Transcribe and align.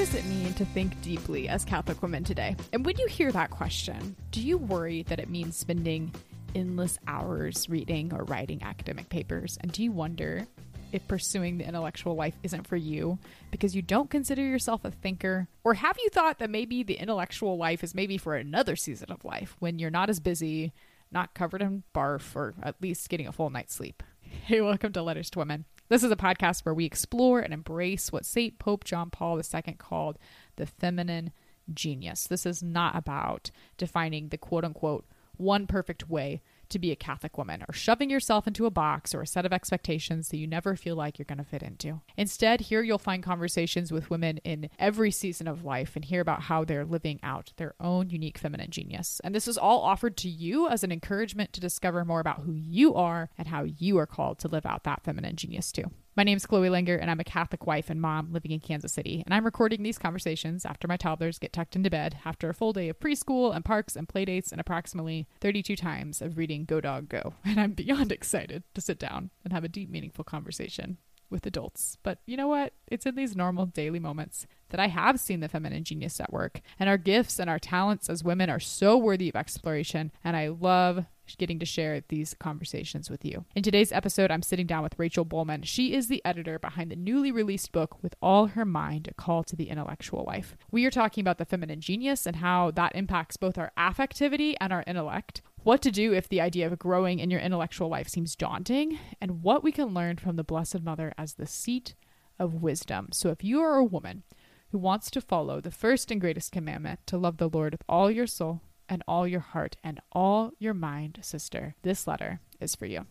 does 0.00 0.14
it 0.14 0.24
mean 0.24 0.54
to 0.54 0.64
think 0.64 0.98
deeply 1.02 1.46
as 1.46 1.62
Catholic 1.62 2.00
women 2.00 2.24
today? 2.24 2.56
And 2.72 2.86
when 2.86 2.96
you 2.96 3.06
hear 3.06 3.30
that 3.32 3.50
question, 3.50 4.16
do 4.30 4.40
you 4.40 4.56
worry 4.56 5.02
that 5.02 5.20
it 5.20 5.28
means 5.28 5.58
spending 5.58 6.14
endless 6.54 6.98
hours 7.06 7.68
reading 7.68 8.10
or 8.14 8.24
writing 8.24 8.62
academic 8.62 9.10
papers? 9.10 9.58
And 9.60 9.70
do 9.70 9.82
you 9.82 9.92
wonder 9.92 10.46
if 10.92 11.06
pursuing 11.06 11.58
the 11.58 11.68
intellectual 11.68 12.14
life 12.14 12.34
isn't 12.42 12.66
for 12.66 12.76
you 12.76 13.18
because 13.50 13.76
you 13.76 13.82
don't 13.82 14.08
consider 14.08 14.40
yourself 14.40 14.86
a 14.86 14.90
thinker? 14.90 15.48
Or 15.64 15.74
have 15.74 15.98
you 16.02 16.08
thought 16.08 16.38
that 16.38 16.48
maybe 16.48 16.82
the 16.82 16.94
intellectual 16.94 17.58
life 17.58 17.84
is 17.84 17.94
maybe 17.94 18.16
for 18.16 18.34
another 18.34 18.76
season 18.76 19.12
of 19.12 19.22
life 19.22 19.54
when 19.58 19.78
you're 19.78 19.90
not 19.90 20.08
as 20.08 20.18
busy, 20.18 20.72
not 21.12 21.34
covered 21.34 21.60
in 21.60 21.82
barf, 21.94 22.34
or 22.34 22.54
at 22.62 22.80
least 22.80 23.10
getting 23.10 23.26
a 23.26 23.32
full 23.32 23.50
night's 23.50 23.74
sleep? 23.74 24.02
Hey, 24.22 24.62
welcome 24.62 24.94
to 24.94 25.02
Letters 25.02 25.28
to 25.28 25.40
Women. 25.40 25.66
This 25.90 26.04
is 26.04 26.12
a 26.12 26.16
podcast 26.16 26.64
where 26.64 26.72
we 26.72 26.84
explore 26.84 27.40
and 27.40 27.52
embrace 27.52 28.12
what 28.12 28.24
St. 28.24 28.60
Pope 28.60 28.84
John 28.84 29.10
Paul 29.10 29.38
II 29.38 29.74
called 29.76 30.18
the 30.54 30.64
feminine 30.64 31.32
genius. 31.74 32.28
This 32.28 32.46
is 32.46 32.62
not 32.62 32.94
about 32.94 33.50
defining 33.76 34.28
the 34.28 34.38
quote 34.38 34.64
unquote 34.64 35.04
one 35.36 35.66
perfect 35.66 36.08
way 36.08 36.42
to 36.70 36.78
be 36.78 36.90
a 36.90 36.96
Catholic 36.96 37.36
woman 37.36 37.64
or 37.68 37.72
shoving 37.72 38.10
yourself 38.10 38.46
into 38.46 38.66
a 38.66 38.70
box 38.70 39.14
or 39.14 39.22
a 39.22 39.26
set 39.26 39.46
of 39.46 39.52
expectations 39.52 40.28
that 40.28 40.38
you 40.38 40.46
never 40.46 40.76
feel 40.76 40.96
like 40.96 41.18
you're 41.18 41.24
going 41.24 41.38
to 41.38 41.44
fit 41.44 41.62
into. 41.62 42.00
Instead, 42.16 42.62
here 42.62 42.82
you'll 42.82 42.98
find 42.98 43.22
conversations 43.22 43.92
with 43.92 44.10
women 44.10 44.38
in 44.38 44.70
every 44.78 45.10
season 45.10 45.46
of 45.46 45.64
life 45.64 45.96
and 45.96 46.04
hear 46.04 46.20
about 46.20 46.42
how 46.42 46.64
they're 46.64 46.84
living 46.84 47.20
out 47.22 47.52
their 47.56 47.74
own 47.80 48.10
unique 48.10 48.38
feminine 48.38 48.70
genius. 48.70 49.20
And 49.22 49.34
this 49.34 49.48
is 49.48 49.58
all 49.58 49.80
offered 49.80 50.16
to 50.18 50.28
you 50.28 50.68
as 50.68 50.82
an 50.82 50.92
encouragement 50.92 51.52
to 51.52 51.60
discover 51.60 52.04
more 52.04 52.20
about 52.20 52.40
who 52.40 52.52
you 52.52 52.94
are 52.94 53.30
and 53.36 53.48
how 53.48 53.64
you 53.64 53.98
are 53.98 54.06
called 54.06 54.38
to 54.40 54.48
live 54.48 54.66
out 54.66 54.84
that 54.84 55.04
feminine 55.04 55.36
genius 55.36 55.72
too. 55.72 55.90
My 56.20 56.24
name 56.24 56.36
is 56.36 56.44
Chloe 56.44 56.68
Langer, 56.68 57.00
and 57.00 57.10
I'm 57.10 57.18
a 57.18 57.24
Catholic 57.24 57.66
wife 57.66 57.88
and 57.88 57.98
mom 57.98 58.30
living 58.30 58.50
in 58.50 58.60
Kansas 58.60 58.92
City. 58.92 59.22
And 59.24 59.32
I'm 59.32 59.46
recording 59.46 59.82
these 59.82 59.96
conversations 59.96 60.66
after 60.66 60.86
my 60.86 60.98
toddlers 60.98 61.38
get 61.38 61.50
tucked 61.50 61.76
into 61.76 61.88
bed 61.88 62.18
after 62.26 62.50
a 62.50 62.54
full 62.54 62.74
day 62.74 62.90
of 62.90 63.00
preschool 63.00 63.56
and 63.56 63.64
parks 63.64 63.96
and 63.96 64.06
playdates 64.06 64.52
and 64.52 64.60
approximately 64.60 65.26
32 65.40 65.76
times 65.76 66.20
of 66.20 66.36
reading 66.36 66.66
Go 66.66 66.78
Dog 66.78 67.08
Go. 67.08 67.32
And 67.46 67.58
I'm 67.58 67.72
beyond 67.72 68.12
excited 68.12 68.64
to 68.74 68.82
sit 68.82 68.98
down 68.98 69.30
and 69.44 69.54
have 69.54 69.64
a 69.64 69.68
deep, 69.68 69.88
meaningful 69.88 70.22
conversation 70.22 70.98
with 71.30 71.46
adults. 71.46 71.96
But 72.02 72.18
you 72.26 72.36
know 72.36 72.48
what? 72.48 72.74
It's 72.86 73.06
in 73.06 73.14
these 73.14 73.34
normal 73.34 73.64
daily 73.64 73.98
moments 73.98 74.46
that 74.68 74.80
I 74.80 74.88
have 74.88 75.18
seen 75.18 75.40
the 75.40 75.48
feminine 75.48 75.84
genius 75.84 76.20
at 76.20 76.32
work. 76.32 76.60
And 76.78 76.90
our 76.90 76.98
gifts 76.98 77.38
and 77.38 77.48
our 77.48 77.58
talents 77.58 78.10
as 78.10 78.22
women 78.22 78.50
are 78.50 78.60
so 78.60 78.94
worthy 78.98 79.30
of 79.30 79.36
exploration. 79.36 80.12
And 80.22 80.36
I 80.36 80.48
love 80.48 81.06
getting 81.38 81.58
to 81.58 81.66
share 81.66 82.02
these 82.08 82.34
conversations 82.38 83.10
with 83.10 83.24
you. 83.24 83.44
In 83.54 83.62
today's 83.62 83.92
episode, 83.92 84.30
I'm 84.30 84.42
sitting 84.42 84.66
down 84.66 84.82
with 84.82 84.98
Rachel 84.98 85.24
Bulman. 85.24 85.64
She 85.64 85.94
is 85.94 86.08
the 86.08 86.24
editor 86.24 86.58
behind 86.58 86.90
the 86.90 86.96
newly 86.96 87.32
released 87.32 87.72
book, 87.72 88.02
With 88.02 88.14
All 88.22 88.46
Her 88.46 88.64
Mind 88.64 89.08
A 89.08 89.14
Call 89.14 89.44
to 89.44 89.56
the 89.56 89.68
Intellectual 89.68 90.24
Life. 90.26 90.56
We 90.70 90.84
are 90.86 90.90
talking 90.90 91.22
about 91.22 91.38
the 91.38 91.44
feminine 91.44 91.80
genius 91.80 92.26
and 92.26 92.36
how 92.36 92.70
that 92.72 92.94
impacts 92.94 93.36
both 93.36 93.58
our 93.58 93.72
affectivity 93.78 94.54
and 94.60 94.72
our 94.72 94.84
intellect. 94.86 95.42
What 95.62 95.82
to 95.82 95.90
do 95.90 96.14
if 96.14 96.28
the 96.28 96.40
idea 96.40 96.66
of 96.66 96.78
growing 96.78 97.18
in 97.18 97.30
your 97.30 97.40
intellectual 97.40 97.88
life 97.88 98.08
seems 98.08 98.34
daunting, 98.34 98.98
and 99.20 99.42
what 99.42 99.62
we 99.62 99.72
can 99.72 99.92
learn 99.92 100.16
from 100.16 100.36
the 100.36 100.44
Blessed 100.44 100.82
Mother 100.82 101.12
as 101.18 101.34
the 101.34 101.46
seat 101.46 101.94
of 102.38 102.54
wisdom. 102.54 103.08
So, 103.12 103.28
if 103.28 103.44
you 103.44 103.60
are 103.60 103.76
a 103.76 103.84
woman 103.84 104.22
who 104.70 104.78
wants 104.78 105.10
to 105.10 105.20
follow 105.20 105.60
the 105.60 105.70
first 105.70 106.10
and 106.10 106.20
greatest 106.20 106.52
commandment 106.52 107.00
to 107.06 107.18
love 107.18 107.36
the 107.36 107.48
Lord 107.48 107.72
with 107.72 107.82
all 107.88 108.10
your 108.10 108.26
soul, 108.26 108.62
and 108.90 109.02
all 109.06 109.26
your 109.26 109.40
heart 109.40 109.76
and 109.82 110.00
all 110.12 110.50
your 110.58 110.74
mind, 110.74 111.20
sister, 111.22 111.76
this 111.82 112.06
letter 112.06 112.40
is 112.60 112.74
for 112.74 112.86
you. 112.86 113.06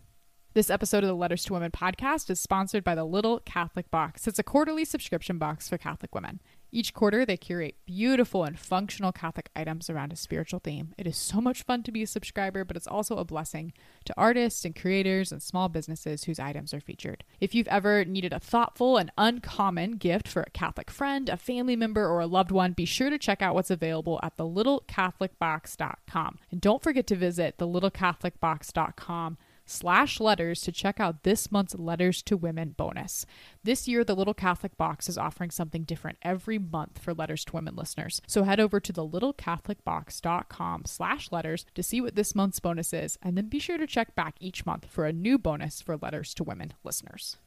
This 0.53 0.69
episode 0.69 1.03
of 1.03 1.07
the 1.07 1.15
Letters 1.15 1.45
to 1.45 1.53
Women 1.53 1.71
podcast 1.71 2.29
is 2.29 2.39
sponsored 2.39 2.83
by 2.83 2.95
the 2.95 3.05
Little 3.05 3.39
Catholic 3.39 3.89
Box. 3.89 4.27
It's 4.27 4.39
a 4.39 4.43
quarterly 4.43 4.83
subscription 4.83 5.37
box 5.37 5.69
for 5.69 5.77
Catholic 5.77 6.13
women. 6.13 6.41
Each 6.71 6.93
quarter, 6.93 7.25
they 7.25 7.37
curate 7.37 7.77
beautiful 7.85 8.43
and 8.43 8.59
functional 8.59 9.11
Catholic 9.11 9.49
items 9.55 9.89
around 9.89 10.13
a 10.13 10.15
spiritual 10.15 10.59
theme. 10.59 10.93
It 10.97 11.07
is 11.07 11.17
so 11.17 11.41
much 11.41 11.63
fun 11.63 11.81
to 11.83 11.91
be 11.91 12.03
a 12.03 12.07
subscriber, 12.07 12.63
but 12.63 12.77
it's 12.77 12.87
also 12.87 13.17
a 13.17 13.25
blessing 13.25 13.73
to 14.05 14.13
artists 14.15 14.63
and 14.65 14.75
creators 14.75 15.31
and 15.31 15.41
small 15.41 15.67
businesses 15.67 16.25
whose 16.25 16.39
items 16.39 16.73
are 16.73 16.79
featured. 16.79 17.23
If 17.39 17.55
you've 17.55 17.67
ever 17.69 18.05
needed 18.05 18.33
a 18.33 18.39
thoughtful 18.39 18.97
and 18.97 19.11
uncommon 19.17 19.93
gift 19.93 20.27
for 20.27 20.43
a 20.43 20.51
Catholic 20.51 20.91
friend, 20.91 21.27
a 21.27 21.37
family 21.37 21.75
member, 21.75 22.05
or 22.05 22.19
a 22.19 22.27
loved 22.27 22.51
one, 22.51 22.73
be 22.73 22.85
sure 22.85 23.09
to 23.09 23.17
check 23.17 23.41
out 23.41 23.55
what's 23.55 23.71
available 23.71 24.19
at 24.21 24.37
thelittlecatholicbox.com. 24.37 26.37
And 26.51 26.61
don't 26.61 26.83
forget 26.83 27.07
to 27.07 27.15
visit 27.15 27.57
thelittlecatholicbox.com 27.57 29.37
slash 29.69 30.19
letters 30.19 30.61
to 30.61 30.71
check 30.71 30.99
out 30.99 31.23
this 31.23 31.51
month's 31.51 31.75
Letters 31.75 32.21
to 32.23 32.35
Women 32.35 32.75
bonus. 32.77 33.25
This 33.63 33.87
year, 33.87 34.03
the 34.03 34.15
Little 34.15 34.33
Catholic 34.33 34.75
Box 34.77 35.07
is 35.07 35.17
offering 35.17 35.51
something 35.51 35.83
different 35.83 36.17
every 36.21 36.57
month 36.57 36.99
for 36.99 37.13
Letters 37.13 37.45
to 37.45 37.53
Women 37.53 37.75
listeners. 37.75 38.21
So 38.27 38.43
head 38.43 38.59
over 38.59 38.79
to 38.79 38.93
the 38.93 39.07
littlecatholicbox.com 39.07 40.83
slash 40.85 41.31
letters 41.31 41.65
to 41.75 41.83
see 41.83 42.01
what 42.01 42.15
this 42.15 42.35
month's 42.35 42.59
bonus 42.59 42.93
is, 42.93 43.17
and 43.21 43.37
then 43.37 43.47
be 43.47 43.59
sure 43.59 43.77
to 43.77 43.87
check 43.87 44.15
back 44.15 44.35
each 44.39 44.65
month 44.65 44.85
for 44.85 45.05
a 45.05 45.13
new 45.13 45.37
bonus 45.37 45.81
for 45.81 45.97
Letters 45.97 46.33
to 46.35 46.43
Women 46.43 46.73
listeners. 46.83 47.37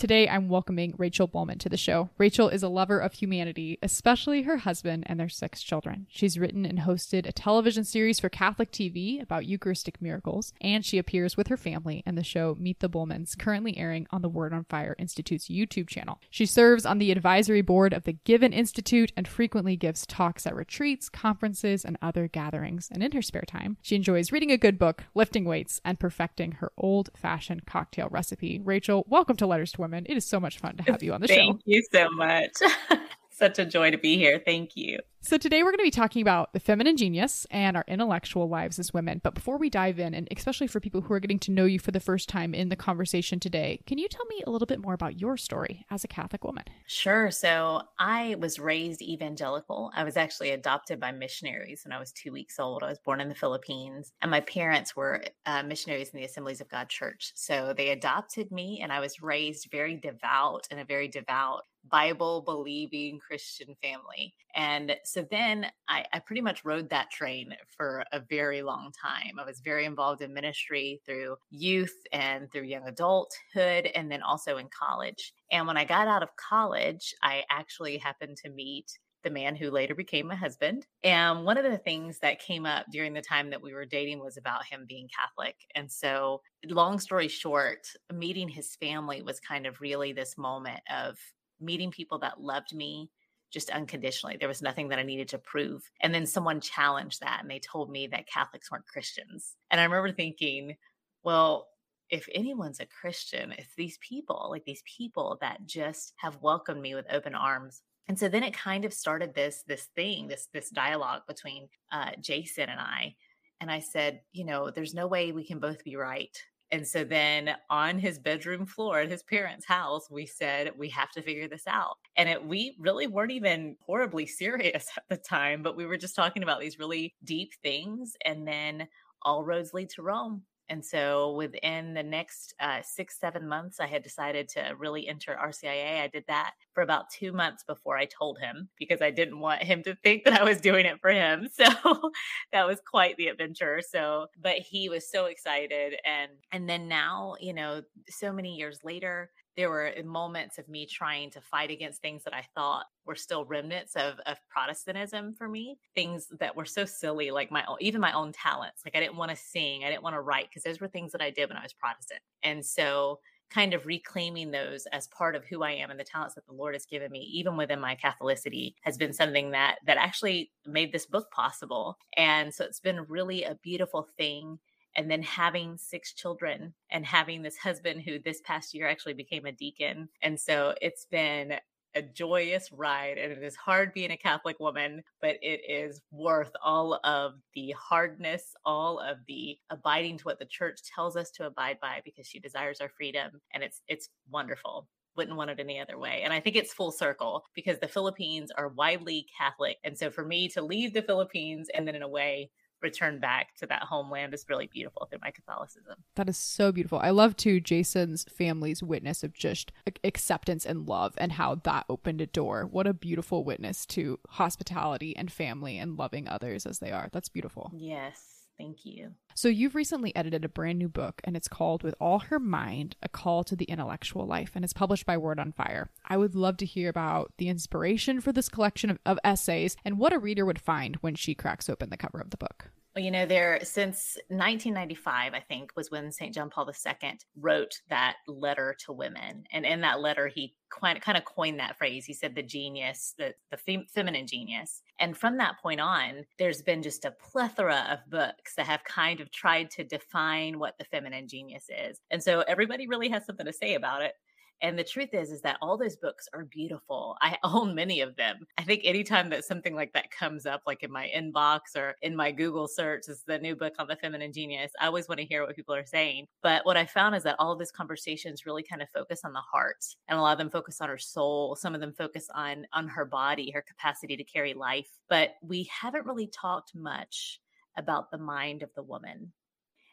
Today, 0.00 0.30
I'm 0.30 0.48
welcoming 0.48 0.94
Rachel 0.96 1.28
Bulman 1.28 1.58
to 1.58 1.68
the 1.68 1.76
show. 1.76 2.08
Rachel 2.16 2.48
is 2.48 2.62
a 2.62 2.70
lover 2.70 2.98
of 2.98 3.12
humanity, 3.12 3.78
especially 3.82 4.44
her 4.44 4.56
husband 4.56 5.04
and 5.06 5.20
their 5.20 5.28
six 5.28 5.62
children. 5.62 6.06
She's 6.08 6.38
written 6.38 6.64
and 6.64 6.78
hosted 6.78 7.28
a 7.28 7.32
television 7.32 7.84
series 7.84 8.18
for 8.18 8.30
Catholic 8.30 8.72
TV 8.72 9.20
about 9.20 9.44
Eucharistic 9.44 10.00
miracles, 10.00 10.54
and 10.62 10.86
she 10.86 10.96
appears 10.96 11.36
with 11.36 11.48
her 11.48 11.58
family 11.58 12.02
in 12.06 12.14
the 12.14 12.24
show 12.24 12.56
Meet 12.58 12.80
the 12.80 12.88
Bulmans, 12.88 13.38
currently 13.38 13.76
airing 13.76 14.06
on 14.10 14.22
the 14.22 14.30
Word 14.30 14.54
on 14.54 14.64
Fire 14.64 14.96
Institute's 14.98 15.48
YouTube 15.48 15.90
channel. 15.90 16.18
She 16.30 16.46
serves 16.46 16.86
on 16.86 16.96
the 16.96 17.12
advisory 17.12 17.60
board 17.60 17.92
of 17.92 18.04
the 18.04 18.16
Given 18.24 18.54
Institute 18.54 19.12
and 19.18 19.28
frequently 19.28 19.76
gives 19.76 20.06
talks 20.06 20.46
at 20.46 20.56
retreats, 20.56 21.10
conferences, 21.10 21.84
and 21.84 21.98
other 22.00 22.26
gatherings. 22.26 22.88
And 22.90 23.02
in 23.02 23.12
her 23.12 23.20
spare 23.20 23.44
time, 23.46 23.76
she 23.82 23.96
enjoys 23.96 24.32
reading 24.32 24.50
a 24.50 24.56
good 24.56 24.78
book, 24.78 25.04
lifting 25.14 25.44
weights, 25.44 25.78
and 25.84 26.00
perfecting 26.00 26.52
her 26.52 26.72
old 26.78 27.10
fashioned 27.14 27.66
cocktail 27.66 28.08
recipe. 28.10 28.62
Rachel, 28.64 29.04
welcome 29.06 29.36
to 29.36 29.46
Letters 29.46 29.72
to 29.72 29.82
Women. 29.82 29.89
It 29.94 30.16
is 30.16 30.24
so 30.24 30.40
much 30.40 30.58
fun 30.58 30.76
to 30.76 30.82
have 30.84 31.02
you 31.02 31.12
on 31.12 31.20
the 31.20 31.28
Thank 31.28 31.40
show. 31.40 31.52
Thank 31.52 31.62
you 31.66 31.82
so 31.92 32.10
much. 32.10 32.52
Such 33.40 33.58
a 33.58 33.64
joy 33.64 33.90
to 33.90 33.96
be 33.96 34.18
here. 34.18 34.38
Thank 34.38 34.76
you. 34.76 34.98
So, 35.22 35.38
today 35.38 35.62
we're 35.62 35.70
going 35.70 35.78
to 35.78 35.84
be 35.84 35.90
talking 35.90 36.20
about 36.20 36.52
the 36.52 36.60
feminine 36.60 36.96
genius 36.96 37.46
and 37.50 37.74
our 37.74 37.84
intellectual 37.88 38.48
lives 38.48 38.78
as 38.78 38.92
women. 38.92 39.20
But 39.22 39.34
before 39.34 39.56
we 39.56 39.70
dive 39.70 39.98
in, 39.98 40.14
and 40.14 40.28
especially 40.34 40.66
for 40.66 40.78
people 40.78 41.00
who 41.00 41.14
are 41.14 41.20
getting 41.20 41.38
to 41.40 41.50
know 41.50 41.64
you 41.64 41.78
for 41.78 41.90
the 41.90 42.00
first 42.00 42.28
time 42.28 42.54
in 42.54 42.68
the 42.68 42.76
conversation 42.76 43.40
today, 43.40 43.82
can 43.86 43.96
you 43.96 44.08
tell 44.08 44.26
me 44.26 44.42
a 44.46 44.50
little 44.50 44.66
bit 44.66 44.80
more 44.80 44.92
about 44.92 45.18
your 45.18 45.38
story 45.38 45.86
as 45.90 46.04
a 46.04 46.08
Catholic 46.08 46.44
woman? 46.44 46.64
Sure. 46.86 47.30
So, 47.30 47.82
I 47.98 48.36
was 48.38 48.58
raised 48.58 49.00
evangelical. 49.00 49.90
I 49.94 50.04
was 50.04 50.18
actually 50.18 50.50
adopted 50.50 51.00
by 51.00 51.12
missionaries 51.12 51.82
when 51.84 51.92
I 51.92 51.98
was 51.98 52.12
two 52.12 52.32
weeks 52.32 52.58
old. 52.58 52.82
I 52.82 52.88
was 52.88 52.98
born 52.98 53.22
in 53.22 53.30
the 53.30 53.34
Philippines, 53.34 54.12
and 54.20 54.30
my 54.30 54.40
parents 54.40 54.96
were 54.96 55.22
uh, 55.46 55.62
missionaries 55.62 56.10
in 56.10 56.18
the 56.18 56.26
Assemblies 56.26 56.60
of 56.60 56.68
God 56.68 56.90
Church. 56.90 57.32
So, 57.36 57.72
they 57.74 57.88
adopted 57.88 58.52
me, 58.52 58.80
and 58.82 58.92
I 58.92 59.00
was 59.00 59.22
raised 59.22 59.70
very 59.70 59.96
devout 59.96 60.66
in 60.70 60.78
a 60.78 60.84
very 60.84 61.08
devout 61.08 61.64
Bible 61.88 62.42
believing 62.42 63.18
Christian 63.18 63.74
family. 63.82 64.34
And 64.54 64.96
so 65.04 65.26
then 65.30 65.66
I, 65.88 66.04
I, 66.12 66.18
pretty 66.18 66.42
much 66.42 66.64
rode 66.64 66.90
that 66.90 67.10
train 67.10 67.54
for 67.76 68.04
a 68.12 68.20
very 68.20 68.62
long 68.62 68.92
time. 69.00 69.38
I 69.40 69.44
was 69.44 69.60
very 69.60 69.84
involved 69.84 70.22
in 70.22 70.34
ministry 70.34 71.00
through 71.06 71.36
youth 71.50 71.96
and 72.12 72.50
through 72.50 72.62
young 72.62 72.86
adulthood, 72.86 73.86
and 73.94 74.10
then 74.10 74.22
also 74.22 74.56
in 74.56 74.68
college. 74.68 75.32
And 75.52 75.66
when 75.66 75.76
I 75.76 75.84
got 75.84 76.08
out 76.08 76.22
of 76.22 76.36
college, 76.36 77.14
I 77.22 77.44
actually 77.50 77.98
happened 77.98 78.36
to 78.38 78.50
meet 78.50 78.98
the 79.22 79.30
man 79.30 79.54
who 79.54 79.70
later 79.70 79.94
became 79.94 80.26
my 80.26 80.34
husband. 80.34 80.86
And 81.02 81.44
one 81.44 81.58
of 81.58 81.64
the 81.64 81.78
things 81.78 82.18
that 82.20 82.40
came 82.40 82.66
up 82.66 82.86
during 82.90 83.12
the 83.12 83.20
time 83.20 83.50
that 83.50 83.62
we 83.62 83.74
were 83.74 83.84
dating 83.84 84.20
was 84.20 84.36
about 84.36 84.64
him 84.64 84.86
being 84.88 85.08
Catholic. 85.08 85.56
And 85.74 85.90
so, 85.90 86.40
long 86.66 86.98
story 86.98 87.28
short, 87.28 87.86
meeting 88.12 88.48
his 88.48 88.76
family 88.76 89.22
was 89.22 89.40
kind 89.40 89.66
of 89.66 89.80
really 89.80 90.12
this 90.12 90.38
moment 90.38 90.80
of 90.90 91.18
meeting 91.60 91.90
people 91.90 92.18
that 92.20 92.40
loved 92.40 92.74
me 92.74 93.10
just 93.50 93.70
unconditionally. 93.70 94.36
There 94.38 94.48
was 94.48 94.62
nothing 94.62 94.88
that 94.88 94.98
I 94.98 95.02
needed 95.02 95.28
to 95.28 95.38
prove. 95.38 95.82
And 96.00 96.14
then 96.14 96.26
someone 96.26 96.60
challenged 96.60 97.20
that 97.20 97.40
and 97.40 97.50
they 97.50 97.58
told 97.58 97.90
me 97.90 98.06
that 98.08 98.28
Catholics 98.28 98.70
weren't 98.70 98.86
Christians. 98.86 99.56
And 99.70 99.80
I 99.80 99.84
remember 99.84 100.12
thinking, 100.12 100.76
well, 101.22 101.68
if 102.10 102.28
anyone's 102.34 102.80
a 102.80 102.86
Christian, 102.86 103.52
it's 103.52 103.74
these 103.76 103.98
people, 103.98 104.48
like 104.50 104.64
these 104.64 104.82
people 104.84 105.38
that 105.40 105.66
just 105.66 106.12
have 106.16 106.40
welcomed 106.42 106.80
me 106.80 106.94
with 106.94 107.06
open 107.10 107.34
arms. 107.34 107.82
And 108.08 108.18
so 108.18 108.28
then 108.28 108.42
it 108.42 108.54
kind 108.54 108.84
of 108.84 108.92
started 108.92 109.34
this 109.34 109.62
this 109.68 109.88
thing, 109.94 110.26
this 110.26 110.48
this 110.52 110.70
dialogue 110.70 111.22
between 111.28 111.68
uh, 111.92 112.10
Jason 112.20 112.68
and 112.68 112.80
I. 112.80 113.14
And 113.60 113.70
I 113.70 113.78
said, 113.78 114.22
you 114.32 114.44
know, 114.44 114.70
there's 114.70 114.94
no 114.94 115.06
way 115.06 115.32
we 115.32 115.46
can 115.46 115.60
both 115.60 115.84
be 115.84 115.94
right. 115.94 116.36
And 116.72 116.86
so 116.86 117.02
then 117.02 117.56
on 117.68 117.98
his 117.98 118.18
bedroom 118.18 118.64
floor 118.64 119.00
at 119.00 119.10
his 119.10 119.22
parents' 119.22 119.66
house, 119.66 120.08
we 120.10 120.24
said, 120.24 120.70
we 120.76 120.88
have 120.90 121.10
to 121.12 121.22
figure 121.22 121.48
this 121.48 121.66
out. 121.66 121.96
And 122.16 122.28
it, 122.28 122.44
we 122.44 122.76
really 122.78 123.06
weren't 123.06 123.32
even 123.32 123.76
horribly 123.84 124.26
serious 124.26 124.86
at 124.96 125.04
the 125.08 125.16
time, 125.16 125.62
but 125.62 125.76
we 125.76 125.86
were 125.86 125.96
just 125.96 126.14
talking 126.14 126.42
about 126.42 126.60
these 126.60 126.78
really 126.78 127.14
deep 127.24 127.52
things. 127.62 128.14
And 128.24 128.46
then 128.46 128.88
all 129.22 129.44
roads 129.44 129.74
lead 129.74 129.90
to 129.90 130.02
Rome. 130.02 130.42
And 130.70 130.84
so 130.84 131.32
within 131.32 131.94
the 131.94 132.02
next 132.02 132.54
uh, 132.60 132.80
six, 132.82 133.18
seven 133.18 133.46
months, 133.48 133.80
I 133.80 133.86
had 133.86 134.04
decided 134.04 134.48
to 134.50 134.74
really 134.78 135.08
enter 135.08 135.36
RCIA. 135.36 136.00
I 136.00 136.06
did 136.06 136.24
that 136.28 136.52
for 136.72 136.82
about 136.82 137.10
two 137.10 137.32
months 137.32 137.64
before 137.64 137.98
I 137.98 138.06
told 138.06 138.38
him 138.38 138.68
because 138.78 139.02
I 139.02 139.10
didn't 139.10 139.40
want 139.40 139.64
him 139.64 139.82
to 139.82 139.96
think 139.96 140.24
that 140.24 140.40
I 140.40 140.44
was 140.44 140.60
doing 140.60 140.86
it 140.86 141.00
for 141.00 141.10
him. 141.10 141.48
So 141.60 142.10
that 142.52 142.66
was 142.66 142.80
quite 142.88 143.16
the 143.16 143.26
adventure. 143.26 143.80
So, 143.86 144.26
but 144.40 144.58
he 144.58 144.88
was 144.88 145.10
so 145.10 145.26
excited. 145.26 145.94
And, 146.06 146.30
and 146.52 146.68
then 146.68 146.88
now, 146.88 147.34
you 147.40 147.52
know, 147.52 147.82
so 148.08 148.32
many 148.32 148.54
years 148.54 148.78
later, 148.82 149.30
there 149.60 149.68
were 149.68 149.92
eh, 149.94 150.02
moments 150.02 150.56
of 150.56 150.68
me 150.68 150.86
trying 150.86 151.30
to 151.30 151.40
fight 151.40 151.70
against 151.70 152.00
things 152.00 152.24
that 152.24 152.34
I 152.34 152.46
thought 152.54 152.86
were 153.04 153.14
still 153.14 153.44
remnants 153.44 153.94
of, 153.94 154.14
of 154.24 154.38
Protestantism 154.48 155.34
for 155.34 155.48
me. 155.48 155.78
Things 155.94 156.28
that 156.38 156.56
were 156.56 156.64
so 156.64 156.86
silly, 156.86 157.30
like 157.30 157.50
my 157.50 157.62
own, 157.68 157.76
even 157.80 158.00
my 158.00 158.12
own 158.12 158.32
talents. 158.32 158.82
Like 158.84 158.96
I 158.96 159.00
didn't 159.00 159.18
want 159.18 159.30
to 159.30 159.36
sing, 159.36 159.84
I 159.84 159.90
didn't 159.90 160.02
want 160.02 160.14
to 160.14 160.22
write 160.22 160.48
because 160.48 160.62
those 160.62 160.80
were 160.80 160.88
things 160.88 161.12
that 161.12 161.20
I 161.20 161.30
did 161.30 161.50
when 161.50 161.58
I 161.58 161.62
was 161.62 161.74
Protestant. 161.74 162.20
And 162.42 162.64
so 162.64 163.20
kind 163.50 163.74
of 163.74 163.84
reclaiming 163.84 164.50
those 164.50 164.86
as 164.92 165.08
part 165.08 165.34
of 165.34 165.44
who 165.44 165.62
I 165.62 165.72
am 165.72 165.90
and 165.90 166.00
the 166.00 166.04
talents 166.04 166.36
that 166.36 166.46
the 166.46 166.54
Lord 166.54 166.74
has 166.74 166.86
given 166.86 167.10
me, 167.10 167.20
even 167.34 167.56
within 167.56 167.80
my 167.80 167.96
Catholicity, 167.96 168.74
has 168.82 168.96
been 168.96 169.12
something 169.12 169.50
that 169.50 169.76
that 169.84 169.98
actually 169.98 170.52
made 170.66 170.92
this 170.92 171.04
book 171.04 171.30
possible. 171.32 171.98
And 172.16 172.54
so 172.54 172.64
it's 172.64 172.80
been 172.80 173.04
really 173.08 173.44
a 173.44 173.56
beautiful 173.56 174.08
thing 174.16 174.58
and 174.96 175.10
then 175.10 175.22
having 175.22 175.76
six 175.78 176.12
children 176.12 176.74
and 176.90 177.06
having 177.06 177.42
this 177.42 177.56
husband 177.56 178.02
who 178.02 178.18
this 178.18 178.40
past 178.44 178.74
year 178.74 178.88
actually 178.88 179.14
became 179.14 179.46
a 179.46 179.52
deacon. 179.52 180.08
And 180.22 180.38
so 180.38 180.74
it's 180.80 181.04
been 181.04 181.54
a 181.94 182.02
joyous 182.02 182.70
ride 182.72 183.18
and 183.18 183.32
it 183.32 183.42
is 183.42 183.56
hard 183.56 183.92
being 183.92 184.10
a 184.10 184.16
Catholic 184.16 184.60
woman, 184.60 185.02
but 185.20 185.36
it 185.42 185.60
is 185.68 186.00
worth 186.10 186.52
all 186.62 187.00
of 187.04 187.34
the 187.54 187.74
hardness, 187.78 188.54
all 188.64 189.00
of 189.00 189.18
the 189.26 189.58
abiding 189.70 190.18
to 190.18 190.24
what 190.24 190.38
the 190.38 190.44
church 190.44 190.80
tells 190.94 191.16
us 191.16 191.30
to 191.32 191.46
abide 191.46 191.78
by 191.80 192.00
because 192.04 192.26
she 192.26 192.38
desires 192.38 192.80
our 192.80 192.88
freedom 192.88 193.40
and 193.52 193.62
it's 193.62 193.82
it's 193.88 194.08
wonderful. 194.30 194.88
Wouldn't 195.16 195.36
want 195.36 195.50
it 195.50 195.58
any 195.58 195.80
other 195.80 195.98
way. 195.98 196.22
And 196.22 196.32
I 196.32 196.40
think 196.40 196.54
it's 196.54 196.72
full 196.72 196.92
circle 196.92 197.42
because 197.54 197.80
the 197.80 197.88
Philippines 197.88 198.52
are 198.56 198.68
widely 198.68 199.26
Catholic. 199.36 199.78
And 199.82 199.98
so 199.98 200.10
for 200.10 200.24
me 200.24 200.48
to 200.50 200.62
leave 200.62 200.94
the 200.94 201.02
Philippines 201.02 201.68
and 201.74 201.86
then 201.86 201.96
in 201.96 202.02
a 202.02 202.08
way 202.08 202.50
return 202.82 203.18
back 203.18 203.54
to 203.56 203.66
that 203.66 203.82
homeland 203.82 204.34
is 204.34 204.46
really 204.48 204.66
beautiful 204.66 205.06
through 205.06 205.20
my 205.22 205.30
Catholicism. 205.30 205.96
That 206.16 206.28
is 206.28 206.36
so 206.36 206.72
beautiful. 206.72 206.98
I 206.98 207.10
love 207.10 207.36
too 207.36 207.60
Jason's 207.60 208.24
family's 208.24 208.82
witness 208.82 209.22
of 209.22 209.34
just 209.34 209.72
acceptance 210.04 210.64
and 210.66 210.86
love 210.86 211.14
and 211.18 211.32
how 211.32 211.56
that 211.56 211.84
opened 211.88 212.20
a 212.20 212.26
door. 212.26 212.66
What 212.70 212.86
a 212.86 212.94
beautiful 212.94 213.44
witness 213.44 213.86
to 213.86 214.18
hospitality 214.28 215.16
and 215.16 215.30
family 215.30 215.78
and 215.78 215.96
loving 215.96 216.28
others 216.28 216.66
as 216.66 216.78
they 216.78 216.90
are. 216.90 217.08
That's 217.12 217.28
beautiful. 217.28 217.70
Yes. 217.74 218.39
Thank 218.60 218.84
you. 218.84 219.12
So, 219.34 219.48
you've 219.48 219.74
recently 219.74 220.14
edited 220.14 220.44
a 220.44 220.48
brand 220.48 220.78
new 220.78 220.90
book, 220.90 221.22
and 221.24 221.34
it's 221.34 221.48
called 221.48 221.82
With 221.82 221.94
All 221.98 222.18
Her 222.18 222.38
Mind 222.38 222.94
A 223.02 223.08
Call 223.08 223.42
to 223.44 223.56
the 223.56 223.64
Intellectual 223.64 224.26
Life, 224.26 224.50
and 224.54 224.62
it's 224.62 224.74
published 224.74 225.06
by 225.06 225.16
Word 225.16 225.38
on 225.38 225.52
Fire. 225.52 225.88
I 226.06 226.18
would 226.18 226.34
love 226.34 226.58
to 226.58 226.66
hear 226.66 226.90
about 226.90 227.32
the 227.38 227.48
inspiration 227.48 228.20
for 228.20 228.32
this 228.32 228.50
collection 228.50 228.90
of, 228.90 228.98
of 229.06 229.18
essays 229.24 229.76
and 229.82 229.98
what 229.98 230.12
a 230.12 230.18
reader 230.18 230.44
would 230.44 230.60
find 230.60 230.96
when 230.96 231.14
she 231.14 231.34
cracks 231.34 231.70
open 231.70 231.88
the 231.88 231.96
cover 231.96 232.20
of 232.20 232.28
the 232.28 232.36
book. 232.36 232.70
You 233.00 233.10
know, 233.10 233.24
there 233.24 233.60
since 233.62 234.18
1995, 234.28 235.32
I 235.32 235.40
think, 235.40 235.70
was 235.74 235.90
when 235.90 236.12
St. 236.12 236.34
John 236.34 236.50
Paul 236.50 236.68
II 236.68 237.18
wrote 237.38 237.80
that 237.88 238.16
letter 238.28 238.76
to 238.84 238.92
women. 238.92 239.44
And 239.52 239.64
in 239.64 239.80
that 239.80 240.00
letter, 240.00 240.28
he 240.28 240.54
kind 240.68 240.98
of 241.16 241.24
coined 241.24 241.58
that 241.58 241.78
phrase. 241.78 242.04
He 242.04 242.12
said 242.12 242.34
the 242.34 242.42
genius, 242.42 243.14
the, 243.18 243.34
the 243.50 243.56
fem- 243.56 243.86
feminine 243.92 244.26
genius. 244.26 244.82
And 244.98 245.16
from 245.16 245.38
that 245.38 245.58
point 245.60 245.80
on, 245.80 246.24
there's 246.38 246.62
been 246.62 246.82
just 246.82 247.04
a 247.04 247.10
plethora 247.10 247.86
of 247.90 248.10
books 248.10 248.54
that 248.56 248.66
have 248.66 248.84
kind 248.84 249.20
of 249.20 249.32
tried 249.32 249.70
to 249.72 249.84
define 249.84 250.58
what 250.58 250.76
the 250.78 250.84
feminine 250.84 251.26
genius 251.26 251.68
is. 251.68 251.98
And 252.10 252.22
so 252.22 252.42
everybody 252.42 252.86
really 252.86 253.08
has 253.08 253.24
something 253.24 253.46
to 253.46 253.52
say 253.52 253.74
about 253.74 254.02
it. 254.02 254.12
And 254.62 254.78
the 254.78 254.84
truth 254.84 255.14
is, 255.14 255.30
is 255.30 255.40
that 255.42 255.56
all 255.62 255.78
those 255.78 255.96
books 255.96 256.28
are 256.34 256.44
beautiful. 256.44 257.16
I 257.22 257.38
own 257.44 257.74
many 257.74 258.00
of 258.00 258.16
them. 258.16 258.46
I 258.58 258.62
think 258.62 258.82
anytime 258.84 259.30
that 259.30 259.44
something 259.44 259.74
like 259.74 259.92
that 259.94 260.10
comes 260.10 260.46
up, 260.46 260.62
like 260.66 260.82
in 260.82 260.92
my 260.92 261.10
inbox 261.16 261.76
or 261.76 261.96
in 262.02 262.14
my 262.14 262.30
Google 262.30 262.68
search, 262.68 263.08
is 263.08 263.22
the 263.26 263.38
new 263.38 263.56
book 263.56 263.74
on 263.78 263.86
the 263.86 263.96
feminine 263.96 264.32
genius. 264.32 264.72
I 264.80 264.86
always 264.86 265.08
want 265.08 265.20
to 265.20 265.26
hear 265.26 265.46
what 265.46 265.56
people 265.56 265.74
are 265.74 265.86
saying. 265.86 266.26
But 266.42 266.64
what 266.66 266.76
I 266.76 266.84
found 266.84 267.14
is 267.14 267.22
that 267.22 267.36
all 267.38 267.52
of 267.52 267.58
these 267.58 267.72
conversations 267.72 268.46
really 268.46 268.62
kind 268.62 268.82
of 268.82 268.90
focus 268.90 269.20
on 269.24 269.32
the 269.32 269.40
heart, 269.40 269.84
and 270.08 270.18
a 270.18 270.22
lot 270.22 270.32
of 270.32 270.38
them 270.38 270.50
focus 270.50 270.80
on 270.80 270.88
her 270.88 270.98
soul. 270.98 271.56
Some 271.56 271.74
of 271.74 271.80
them 271.80 271.92
focus 271.92 272.28
on 272.34 272.66
on 272.72 272.88
her 272.88 273.04
body, 273.04 273.50
her 273.50 273.62
capacity 273.62 274.16
to 274.16 274.24
carry 274.24 274.54
life. 274.54 274.88
But 275.08 275.34
we 275.42 275.64
haven't 275.64 276.06
really 276.06 276.28
talked 276.28 276.74
much 276.74 277.40
about 277.76 278.10
the 278.10 278.18
mind 278.18 278.62
of 278.62 278.70
the 278.74 278.82
woman. 278.82 279.32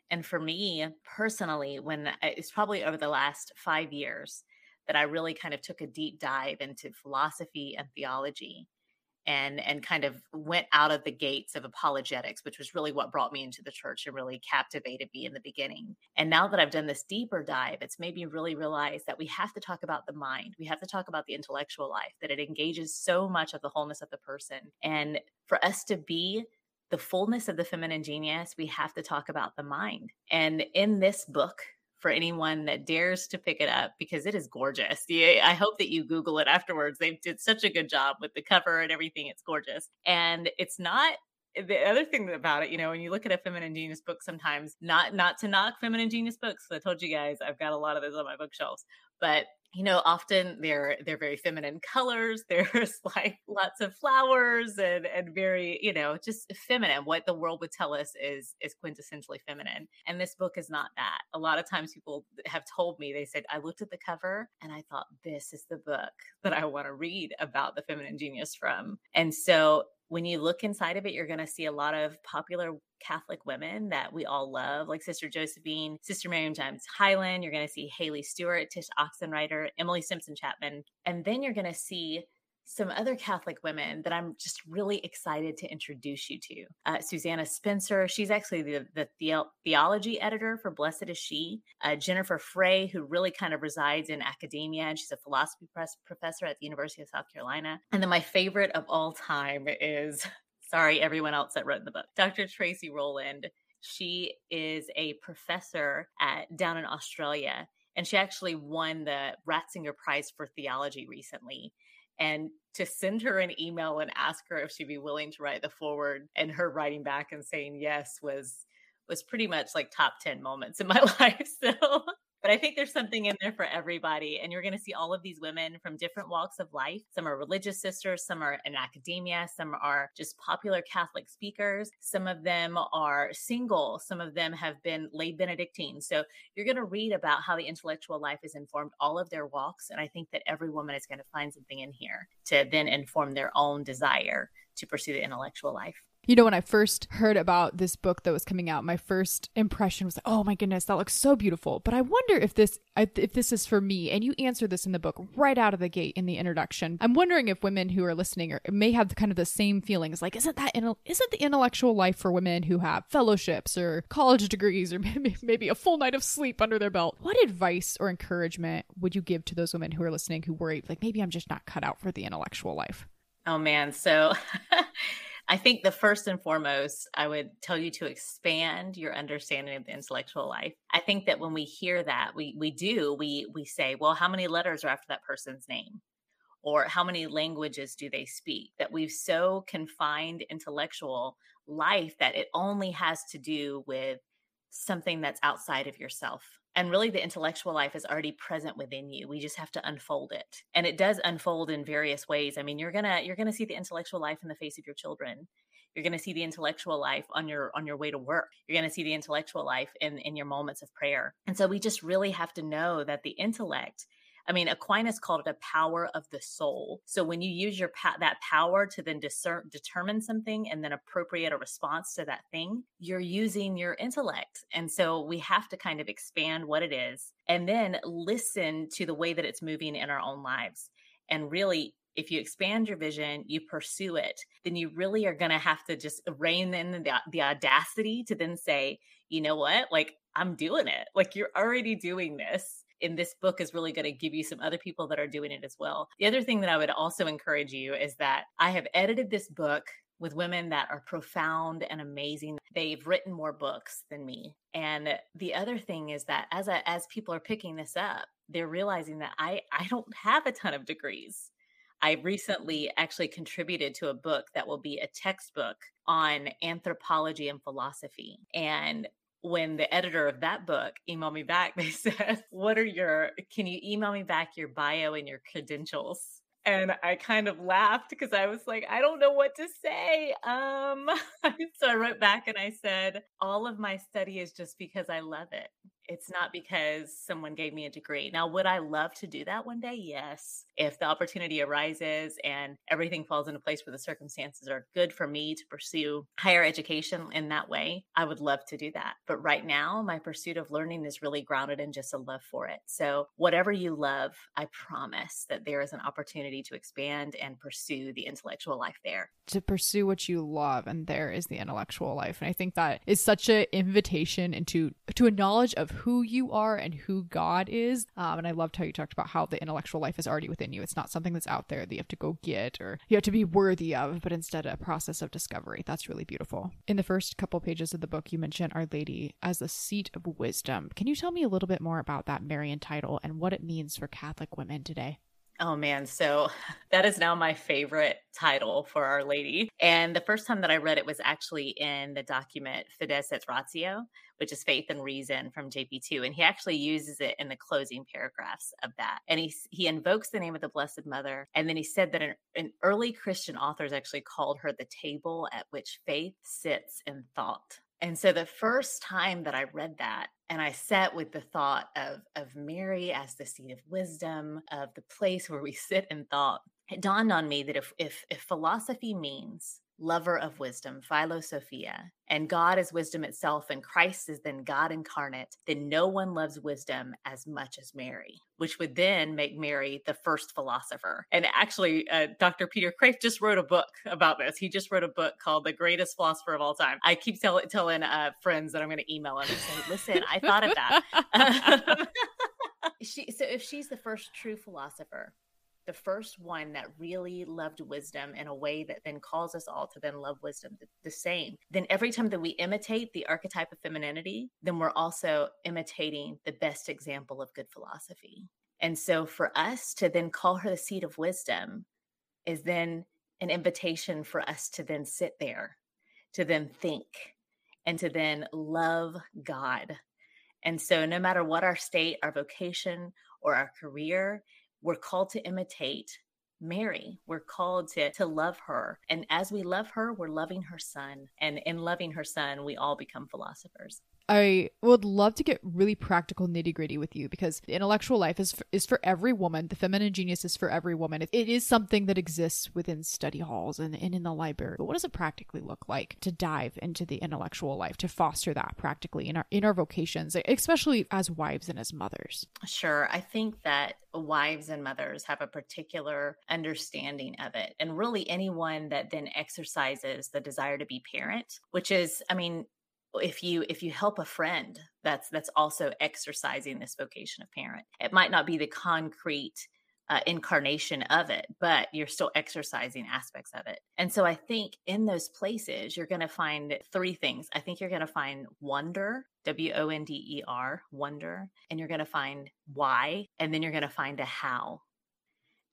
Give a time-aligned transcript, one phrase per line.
[0.09, 4.43] And for me personally, when uh, it's probably over the last five years
[4.87, 8.67] that I really kind of took a deep dive into philosophy and theology
[9.27, 13.11] and and kind of went out of the gates of apologetics which was really what
[13.11, 15.95] brought me into the church and really captivated me in the beginning.
[16.15, 19.25] And now that i've done this deeper dive it's made me really realize that we
[19.27, 20.55] have to talk about the mind.
[20.57, 23.69] We have to talk about the intellectual life that it engages so much of the
[23.69, 24.59] wholeness of the person.
[24.81, 26.45] And for us to be
[26.89, 30.11] the fullness of the feminine genius we have to talk about the mind.
[30.31, 31.61] And in this book
[31.99, 35.05] for anyone that dares to pick it up because it is gorgeous.
[35.09, 36.99] I hope that you Google it afterwards.
[36.99, 39.27] They did such a good job with the cover and everything.
[39.27, 39.89] It's gorgeous.
[40.05, 41.15] And it's not
[41.65, 44.21] the other thing about it, you know, when you look at a feminine genius book,
[44.21, 46.67] sometimes not not to knock feminine genius books.
[46.71, 48.85] I told you guys I've got a lot of those on my bookshelves,
[49.19, 49.45] but
[49.77, 55.35] you know often they're they're very feminine colors there's like lots of flowers and and
[55.35, 57.05] very you know just feminine.
[57.05, 60.89] What the world would tell us is is quintessentially feminine and this book is not
[60.97, 61.19] that.
[61.33, 64.49] A lot of times people have told me they said i looked at the cover
[64.63, 66.11] and i thought this is the book
[66.43, 68.97] that i want to read about the feminine genius from.
[69.13, 72.21] And so when you look inside of it, you're going to see a lot of
[72.23, 72.71] popular
[73.05, 77.43] Catholic women that we all love, like Sister Josephine, Sister Miriam James Heidland.
[77.43, 80.83] You're going to see Haley Stewart, Tsh Oxenreider, Emily Stimpson Chapman.
[81.05, 82.23] And then you're going to see
[82.69, 86.65] some other Catholic women that I'm just really excited to introduce you to.
[86.85, 91.61] Uh, Susanna Spencer, she's actually the, the, the theology editor for Blessed is She.
[91.81, 95.69] Uh, Jennifer Frey, who really kind of resides in academia, and she's a philosophy
[96.05, 97.79] professor at the University of South Carolina.
[97.93, 100.27] And then my favorite of all time is,
[100.69, 102.47] sorry, everyone else that wrote the book, Dr.
[102.47, 103.47] Tracey Rowland.
[103.79, 110.31] She is a professor at down in Australia and she actually won the Ratzinger Prize
[110.35, 111.73] for Theology recently
[112.19, 115.61] and to send her an email and ask her if she'd be willing to write
[115.61, 118.65] the forward and her writing back and saying yes was
[119.09, 121.73] was pretty much like top 10 moments in my life so
[122.47, 124.39] but I think there's something in there for everybody.
[124.41, 127.01] And you're going to see all of these women from different walks of life.
[127.13, 132.25] Some are religious sisters, some are in academia, some are just popular Catholic speakers, some
[132.25, 135.99] of them are single, some of them have been lay Benedictine.
[135.99, 136.23] So
[136.55, 139.89] you're going to read about how the intellectual life has informed all of their walks.
[139.89, 142.87] And I think that every woman is going to find something in here to then
[142.87, 146.01] inform their own desire to pursue the intellectual life.
[146.27, 149.49] You know, when I first heard about this book that was coming out, my first
[149.55, 153.31] impression was "Oh my goodness, that looks so beautiful." But I wonder if this if
[153.31, 154.11] this is for me.
[154.11, 156.97] And you answer this in the book right out of the gate in the introduction.
[156.99, 160.21] I'm wondering if women who are listening or may have kind of the same feelings,
[160.21, 164.91] like, isn't that isn't the intellectual life for women who have fellowships or college degrees
[164.91, 164.99] or
[165.41, 167.15] maybe a full night of sleep under their belt?
[167.21, 170.83] What advice or encouragement would you give to those women who are listening who worry,
[170.89, 173.07] like, maybe I'm just not cut out for the intellectual life?
[173.45, 174.33] Oh man, so
[175.49, 179.85] I think the first and foremost, I would tell you to expand your understanding of
[179.85, 180.73] the intellectual life.
[180.91, 184.27] I think that when we hear that, we we do we we say, well, how
[184.27, 186.01] many letters are after that person's name?
[186.63, 188.71] Or how many languages do they speak?
[188.77, 194.19] That we've so confined intellectual life that it only has to do with
[194.69, 196.43] something that's outside of yourself
[196.77, 200.31] and really the intellectual life is already present within you we just have to unfold
[200.31, 203.65] it and it does unfold in various ways i mean you're gonna you're gonna see
[203.65, 205.47] the intellectual life in the face of your children
[205.95, 208.79] you're going to see the intellectual life on your on your way to work you're
[208.79, 211.79] going to see the intellectual life in in your moments of prayer and so we
[211.79, 214.05] just really have to know that the intellect
[214.47, 217.01] I mean, Aquinas called it a power of the soul.
[217.05, 220.93] So when you use your pa- that power to then discern, determine something and then
[220.93, 224.65] appropriate a response to that thing, you're using your intellect.
[224.73, 229.05] And so we have to kind of expand what it is and then listen to
[229.05, 230.89] the way that it's moving in our own lives.
[231.29, 235.51] And really, if you expand your vision, you pursue it, then you really are going
[235.51, 238.99] to have to just rein in the, the audacity to then say,
[239.29, 239.91] you know what?
[239.91, 241.09] Like, I'm doing it.
[241.13, 244.59] Like, you're already doing this in this book is really going to give you some
[244.59, 246.09] other people that are doing it as well.
[246.19, 249.47] The other thing that I would also encourage you is that I have edited this
[249.49, 249.87] book
[250.19, 252.57] with women that are profound and amazing.
[252.73, 254.55] They've written more books than me.
[254.73, 259.19] And the other thing is that as as people are picking this up, they're realizing
[259.19, 261.51] that I I don't have a ton of degrees.
[262.01, 267.61] I recently actually contributed to a book that will be a textbook on anthropology and
[267.61, 268.39] philosophy.
[268.53, 269.07] And
[269.41, 273.67] when the editor of that book emailed me back, they said, What are your, can
[273.67, 276.41] you email me back your bio and your credentials?
[276.65, 280.33] And I kind of laughed because I was like, I don't know what to say.
[280.43, 281.09] Um,
[281.79, 285.21] so I wrote back and I said, All of my study is just because I
[285.21, 285.69] love it.
[286.07, 288.29] It's not because someone gave me a degree.
[288.31, 289.95] Now, would I love to do that one day?
[289.95, 290.65] Yes.
[290.77, 295.27] If the opportunity arises and everything falls into place where the circumstances are good for
[295.27, 299.15] me to pursue higher education in that way, I would love to do that.
[299.27, 302.67] But right now, my pursuit of learning is really grounded in just a love for
[302.67, 302.79] it.
[302.85, 308.13] So, whatever you love, I promise that there is an opportunity to expand and pursue
[308.13, 309.31] the intellectual life there.
[309.47, 312.37] To pursue what you love, and there is the intellectual life.
[312.41, 316.51] And I think that is such an invitation into to a knowledge of who you
[316.51, 318.05] are and who God is.
[318.15, 320.73] Um, and I loved how you talked about how the intellectual life is already within
[320.73, 320.81] you.
[320.81, 323.23] It's not something that's out there that you have to go get or you have
[323.23, 325.83] to be worthy of, but instead a process of discovery.
[325.85, 326.71] That's really beautiful.
[326.87, 330.09] In the first couple pages of the book, you mention Our Lady as the seat
[330.13, 330.89] of wisdom.
[330.95, 333.63] Can you tell me a little bit more about that Marian title and what it
[333.63, 335.19] means for Catholic women today?
[335.59, 336.49] Oh man, so
[336.91, 339.69] that is now my favorite title for Our Lady.
[339.79, 343.43] And the first time that I read it was actually in the document Fides et
[343.49, 344.03] Ratio,
[344.37, 346.25] which is Faith and Reason from JP2.
[346.25, 349.19] And he actually uses it in the closing paragraphs of that.
[349.27, 351.47] And he, he invokes the name of the Blessed Mother.
[351.55, 355.47] And then he said that an, an early Christian authors actually called her the table
[355.51, 357.79] at which faith sits in thought.
[358.01, 361.89] And so the first time that I read that, and I sat with the thought
[361.95, 366.25] of, of Mary as the seat of wisdom, of the place where we sit in
[366.25, 372.11] thought, it dawned on me that if, if, if philosophy means lover of wisdom, Philosophia,
[372.29, 376.59] and God is wisdom itself, and Christ is then God incarnate, then no one loves
[376.59, 381.25] wisdom as much as Mary, which would then make Mary the first philosopher.
[381.31, 382.67] And actually, uh, Dr.
[382.67, 384.57] Peter Kreeft just wrote a book about this.
[384.57, 386.99] He just wrote a book called The Greatest Philosopher of All Time.
[387.03, 390.23] I keep tell- telling uh, friends that I'm going to email them and say, listen,
[390.29, 392.09] I thought of that.
[393.01, 395.33] she, so if she's the first true philosopher,
[395.87, 399.87] the first one that really loved wisdom in a way that then calls us all
[399.87, 403.71] to then love wisdom the, the, same, then every time that we imitate the archetype
[403.71, 408.43] of femininity, then we're also imitating the best example of good philosophy.
[408.81, 411.85] And so for us to then call her the seat of wisdom
[412.45, 413.05] is then
[413.41, 415.77] an invitation for us to then sit there,
[416.33, 417.07] to then think,
[417.85, 419.97] and to then love God.
[420.63, 424.43] And so, no matter what our state, our vocation, or our career,
[424.81, 426.19] we're called to imitate
[426.59, 427.19] Mary.
[427.27, 428.99] We're called to, to love her.
[429.09, 431.27] And as we love her, we're loving her son.
[431.39, 434.01] And in loving her son, we all become philosophers.
[434.29, 438.39] I would love to get really practical nitty gritty with you because the intellectual life
[438.39, 439.67] is for, is for every woman.
[439.69, 441.21] The feminine genius is for every woman.
[441.21, 444.75] It, it is something that exists within study halls and, and in the library.
[444.77, 448.53] But what does it practically look like to dive into the intellectual life to foster
[448.53, 452.45] that practically in our in our vocations, especially as wives and as mothers?
[452.65, 458.29] Sure, I think that wives and mothers have a particular understanding of it, and really
[458.29, 462.65] anyone that then exercises the desire to be parent, which is, I mean,
[463.17, 467.85] if you if you help a friend that's that's also exercising this vocation of parent
[467.99, 469.67] it might not be the concrete
[470.09, 473.79] uh, incarnation of it but you're still exercising aspects of it.
[473.97, 477.47] And so i think in those places you're going to find three things.
[477.53, 483.27] I think you're going to find wonder w-o-n-d-e-r wonder and you're going to find why
[483.39, 484.81] and then you're going to find a how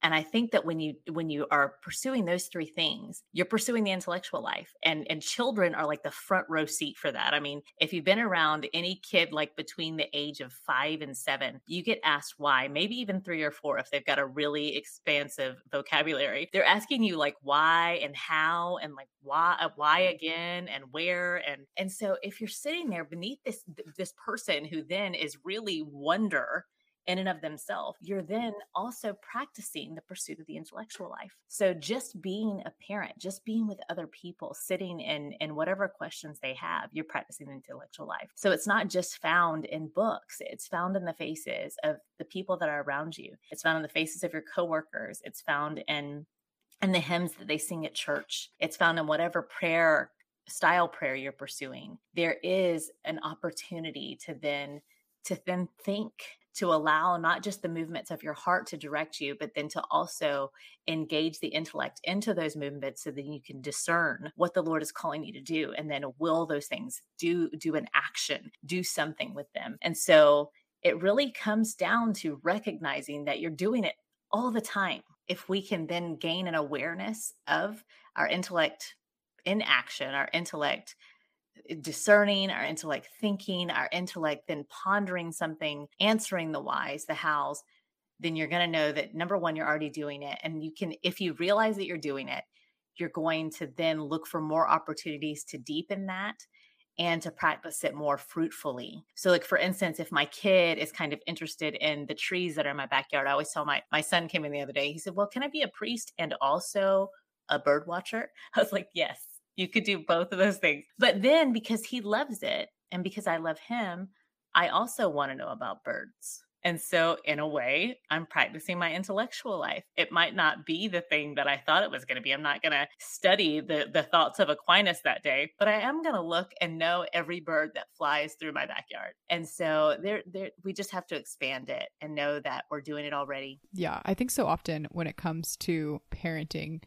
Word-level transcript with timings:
and 0.05 0.15
i 0.15 0.23
think 0.23 0.53
that 0.53 0.65
when 0.65 0.79
you 0.79 0.95
when 1.11 1.29
you 1.29 1.47
are 1.51 1.75
pursuing 1.83 2.25
those 2.25 2.47
three 2.47 2.67
things 2.67 3.25
you're 3.33 3.47
pursuing 3.47 3.83
the 3.83 3.91
intellectual 3.91 4.43
life 4.43 4.73
and 4.85 5.07
and 5.11 5.21
children 5.21 5.75
are 5.75 5.87
like 5.87 6.03
the 6.03 6.11
front 6.11 6.47
row 6.49 6.67
seat 6.67 6.97
for 6.97 7.11
that. 7.11 7.35
I 7.35 7.41
mean 7.41 7.63
if 7.81 7.93
you've 7.93 8.05
been 8.05 8.19
around 8.19 8.69
any 8.75 9.01
kid 9.03 9.33
like 9.33 9.57
between 9.57 9.97
the 9.97 10.09
age 10.13 10.41
of 10.41 10.53
five 10.53 11.01
and 11.03 11.17
seven 11.17 11.61
you 11.67 11.83
get 11.83 12.01
asked 12.05 12.35
why 12.39 12.69
maybe 12.69 12.95
even 12.97 13.21
three 13.21 13.43
or 13.43 13.51
four 13.51 13.79
if 13.79 13.91
they've 13.91 14.05
got 14.05 14.19
a 14.19 14.27
really 14.27 14.77
expansive 14.77 15.57
vocabulary. 15.73 16.49
They're 16.53 16.65
asking 16.65 17.03
you 17.03 17.17
like 17.17 17.37
why 17.43 18.01
and 18.03 18.15
how 18.17 18.79
and 18.83 18.95
like 18.95 19.09
why 19.23 19.57
uh, 19.61 19.71
why 19.77 20.01
again 20.01 20.69
and 20.69 20.85
where 20.91 21.37
and 21.49 21.63
and 21.77 21.91
so 21.91 22.17
if 22.23 22.41
you're 22.41 22.49
sitting 22.49 22.91
there 22.91 23.05
beneath 23.05 23.39
this 23.45 23.65
this 23.97 24.13
person 24.25 24.65
who 24.65 24.83
then 24.83 25.15
is 25.15 25.39
really 25.45 25.83
wonder 25.83 26.67
in 27.07 27.19
and 27.19 27.29
of 27.29 27.41
themselves, 27.41 27.99
you're 28.01 28.23
then 28.23 28.53
also 28.75 29.17
practicing 29.21 29.95
the 29.95 30.01
pursuit 30.03 30.41
of 30.41 30.47
the 30.47 30.57
intellectual 30.57 31.11
life. 31.11 31.37
So 31.49 31.75
just 31.75 32.21
being 32.23 32.63
a 32.65 32.73
parent, 32.87 33.19
just 33.19 33.45
being 33.45 33.67
with 33.67 33.79
other 33.91 34.07
people, 34.07 34.55
sitting 34.55 35.01
in 35.01 35.33
in 35.41 35.55
whatever 35.55 35.89
questions 35.89 36.39
they 36.41 36.55
have, 36.55 36.91
you're 36.93 37.05
practicing 37.05 37.47
the 37.47 37.55
intellectual 37.55 38.07
life. 38.07 38.31
So 38.35 38.53
it's 38.53 38.67
not 38.67 38.89
just 38.89 39.21
found 39.21 39.65
in 39.67 39.89
books, 39.89 40.37
it's 40.41 40.67
found 40.67 40.97
in 40.97 41.05
the 41.05 41.13
faces 41.13 41.77
of 41.85 41.97
the 42.19 42.25
people 42.25 42.57
that 42.59 42.69
are 42.69 42.83
around 42.83 43.19
you. 43.19 43.35
It's 43.51 43.63
found 43.63 43.77
in 43.77 43.83
the 43.83 43.89
faces 43.89 44.25
of 44.25 44.33
your 44.33 44.45
coworkers. 44.55 45.21
It's 45.25 45.41
found 45.41 45.83
in 45.89 46.27
in 46.83 46.93
the 46.93 47.01
hymns 47.01 47.33
that 47.35 47.49
they 47.49 47.59
sing 47.59 47.87
at 47.87 47.95
church. 47.95 48.51
It's 48.59 48.77
found 48.77 48.99
in 48.99 49.07
whatever 49.07 49.43
prayer 49.43 50.11
style 50.49 50.89
prayer 50.89 51.15
you're 51.15 51.33
pursuing. 51.33 51.99
There 52.15 52.37
is 52.43 52.91
an 53.05 53.19
opportunity 53.23 54.19
to 54.25 54.35
then 54.35 54.81
to 55.25 55.39
then 55.47 55.69
think 55.83 56.13
to 56.55 56.73
allow 56.73 57.17
not 57.17 57.43
just 57.43 57.63
the 57.63 57.69
movements 57.69 58.11
of 58.11 58.23
your 58.23 58.33
heart 58.33 58.67
to 58.69 58.77
direct 58.77 59.21
you, 59.21 59.37
but 59.39 59.51
then 59.55 59.69
to 59.69 59.83
also 59.91 60.51
engage 60.87 61.41
the 61.41 61.49
intellect 61.49 62.01
into 62.05 62.35
those 62.35 62.57
movements 62.57 63.03
so 63.03 63.11
that 63.11 63.25
you 63.25 63.41
can 63.45 63.61
discern 63.61 64.31
what 64.37 64.55
the 64.55 64.63
Lord 64.63 64.83
is 64.83 64.93
calling 64.93 65.25
you 65.25 65.33
to 65.33 65.41
do 65.41 65.73
and 65.77 65.91
then 65.91 66.05
will 66.19 66.47
those 66.47 66.67
things 66.67 67.03
do 67.19 67.51
do 67.59 67.75
an 67.75 67.87
action, 67.95 68.51
do 68.65 68.83
something 68.83 69.35
with 69.35 69.53
them. 69.55 69.77
And 69.83 69.97
so 69.97 70.51
it 70.83 71.03
really 71.03 71.33
comes 71.33 71.75
down 71.75 72.13
to 72.15 72.41
recognizing 72.43 73.25
that 73.25 73.41
you're 73.41 73.51
doing 73.51 73.85
it 73.85 73.95
all 74.31 74.51
the 74.51 74.61
time. 74.61 75.01
If 75.27 75.49
we 75.49 75.63
can 75.63 75.87
then 75.87 76.17
gain 76.17 76.47
an 76.47 76.55
awareness 76.55 77.33
of 77.49 77.83
our 78.17 78.29
intellect 78.29 78.95
in 79.45 79.63
action, 79.63 80.15
our 80.15 80.29
intellect 80.33 80.97
Eh, 81.69 81.77
discerning, 81.81 82.51
our 82.51 82.65
intellect 82.65 83.09
thinking, 83.21 83.71
our 83.71 83.89
intellect 83.93 84.47
then 84.49 84.65
pondering 84.69 85.33
something, 85.33 85.87
answering 86.01 86.53
the 86.53 86.61
whys, 86.61 87.05
the 87.07 87.15
hows, 87.15 87.63
then 88.21 88.37
you're 88.37 88.49
going 88.49 88.71
to 88.71 88.79
know 88.79 88.93
that 88.93 89.15
number 89.15 89.39
one, 89.39 89.57
you're 89.57 89.69
already 89.69 89.91
doing 89.91 90.23
it. 90.23 90.39
And 90.43 90.65
you 90.65 90.73
can, 90.73 90.95
if 91.03 91.21
you 91.21 91.35
realize 91.35 91.77
that 91.77 91.87
you're 91.87 91.99
doing 91.99 92.29
it, 92.29 92.45
you're 92.97 93.09
going 93.11 93.51
to 93.51 93.67
then 93.77 94.03
look 94.03 94.27
for 94.27 94.41
more 94.41 94.69
opportunities 94.69 95.45
to 95.47 95.59
deepen 95.59 96.07
that 96.07 96.37
and 96.99 97.21
to 97.23 97.31
practice 97.33 97.83
it 97.85 97.95
more 97.95 98.19
fruitfully. 98.19 99.05
So 99.17 99.31
like 99.31 99.45
for 99.45 99.59
instance, 99.59 99.99
if 99.99 100.13
my 100.13 100.27
kid 100.27 100.79
is 100.79 100.93
kind 100.93 101.13
of 101.13 101.21
interested 101.27 101.75
in 101.75 102.07
the 102.07 102.15
trees 102.15 102.55
that 102.55 102.67
are 102.67 102.71
in 102.71 102.77
my 102.77 102.87
backyard, 102.87 103.27
I 103.27 103.33
always 103.33 103.51
tell 103.53 103.65
my 103.65 103.83
my 103.91 104.01
son 104.01 104.29
came 104.29 104.45
in 104.45 104.53
the 104.53 104.61
other 104.61 104.73
day. 104.73 104.93
He 104.93 104.99
said, 104.99 105.15
"Well, 105.17 105.27
can 105.27 105.43
I 105.43 105.49
be 105.49 105.63
a 105.63 105.69
priest 105.69 106.13
and 106.19 106.35
also 106.41 107.11
a 107.49 107.59
bird 107.59 107.87
watcher?" 107.89 108.31
I 108.55 108.61
was 108.61 108.73
like, 108.73 108.89
"Yes." 108.95 109.34
You 109.57 109.69
could 109.69 109.85
do 109.85 109.99
both 109.99 110.33
of 110.33 110.39
those 110.39 110.59
things. 110.59 110.85
But 110.99 111.23
then 111.23 111.53
because 111.53 111.85
he 111.85 112.01
loves 112.01 112.43
it 112.43 112.69
and 112.91 113.05
because 113.05 113.27
I 113.27 113.37
love 113.39 113.59
him, 113.59 114.09
I 114.55 114.69
also 114.69 115.09
want 115.09 115.33
to 115.33 115.37
know 115.37 115.49
about 115.49 115.85
birds. 115.85 116.45
And 116.65 116.81
so, 116.81 117.19
in 117.27 117.41
a 117.41 117.47
way, 117.47 117.99
I'm 118.11 118.25
practicing 118.25 118.79
my 118.79 118.95
intellectual 118.95 119.59
life. 119.59 119.85
It 119.99 120.11
might 120.11 120.35
not 120.35 120.65
be 120.65 120.89
the 120.89 121.03
thing 121.03 121.35
that 121.35 121.47
I 121.47 121.59
thought 121.59 121.83
it 121.83 121.91
was 121.91 122.07
going 122.07 122.17
to 122.17 122.23
be. 122.23 122.33
I'm 122.33 122.43
not 122.43 122.63
going 122.63 122.73
to 122.73 122.89
study 122.99 123.61
the, 123.61 123.91
the 123.93 124.03
thoughts 124.03 124.39
of 124.39 124.49
Aquinas 124.49 125.03
that 125.05 125.23
day, 125.23 125.53
but 125.59 125.69
I 125.69 125.81
am 125.81 126.03
going 126.03 126.15
to 126.15 126.23
look 126.23 126.53
and 126.63 126.79
know 126.79 127.05
every 127.13 127.41
bird 127.41 127.73
that 127.75 127.89
flies 127.99 128.37
through 128.41 128.53
my 128.53 128.65
backyard. 128.65 129.13
And 129.29 129.47
so, 129.47 129.99
there, 130.03 130.23
there, 130.27 130.51
we 130.65 130.73
just 130.73 130.91
have 130.93 131.07
to 131.09 131.17
expand 131.17 131.69
it 131.69 131.91
and 132.01 132.15
know 132.15 132.41
that 132.41 132.65
we're 132.71 132.81
doing 132.81 133.05
it 133.05 133.13
already. 133.13 133.61
Yeah, 133.75 134.01
I 134.07 134.15
think 134.15 134.31
so 134.31 134.47
often 134.47 134.89
when 134.91 135.07
it 135.07 135.17
comes 135.17 135.59
to 135.59 136.01
parenting, 136.11 136.81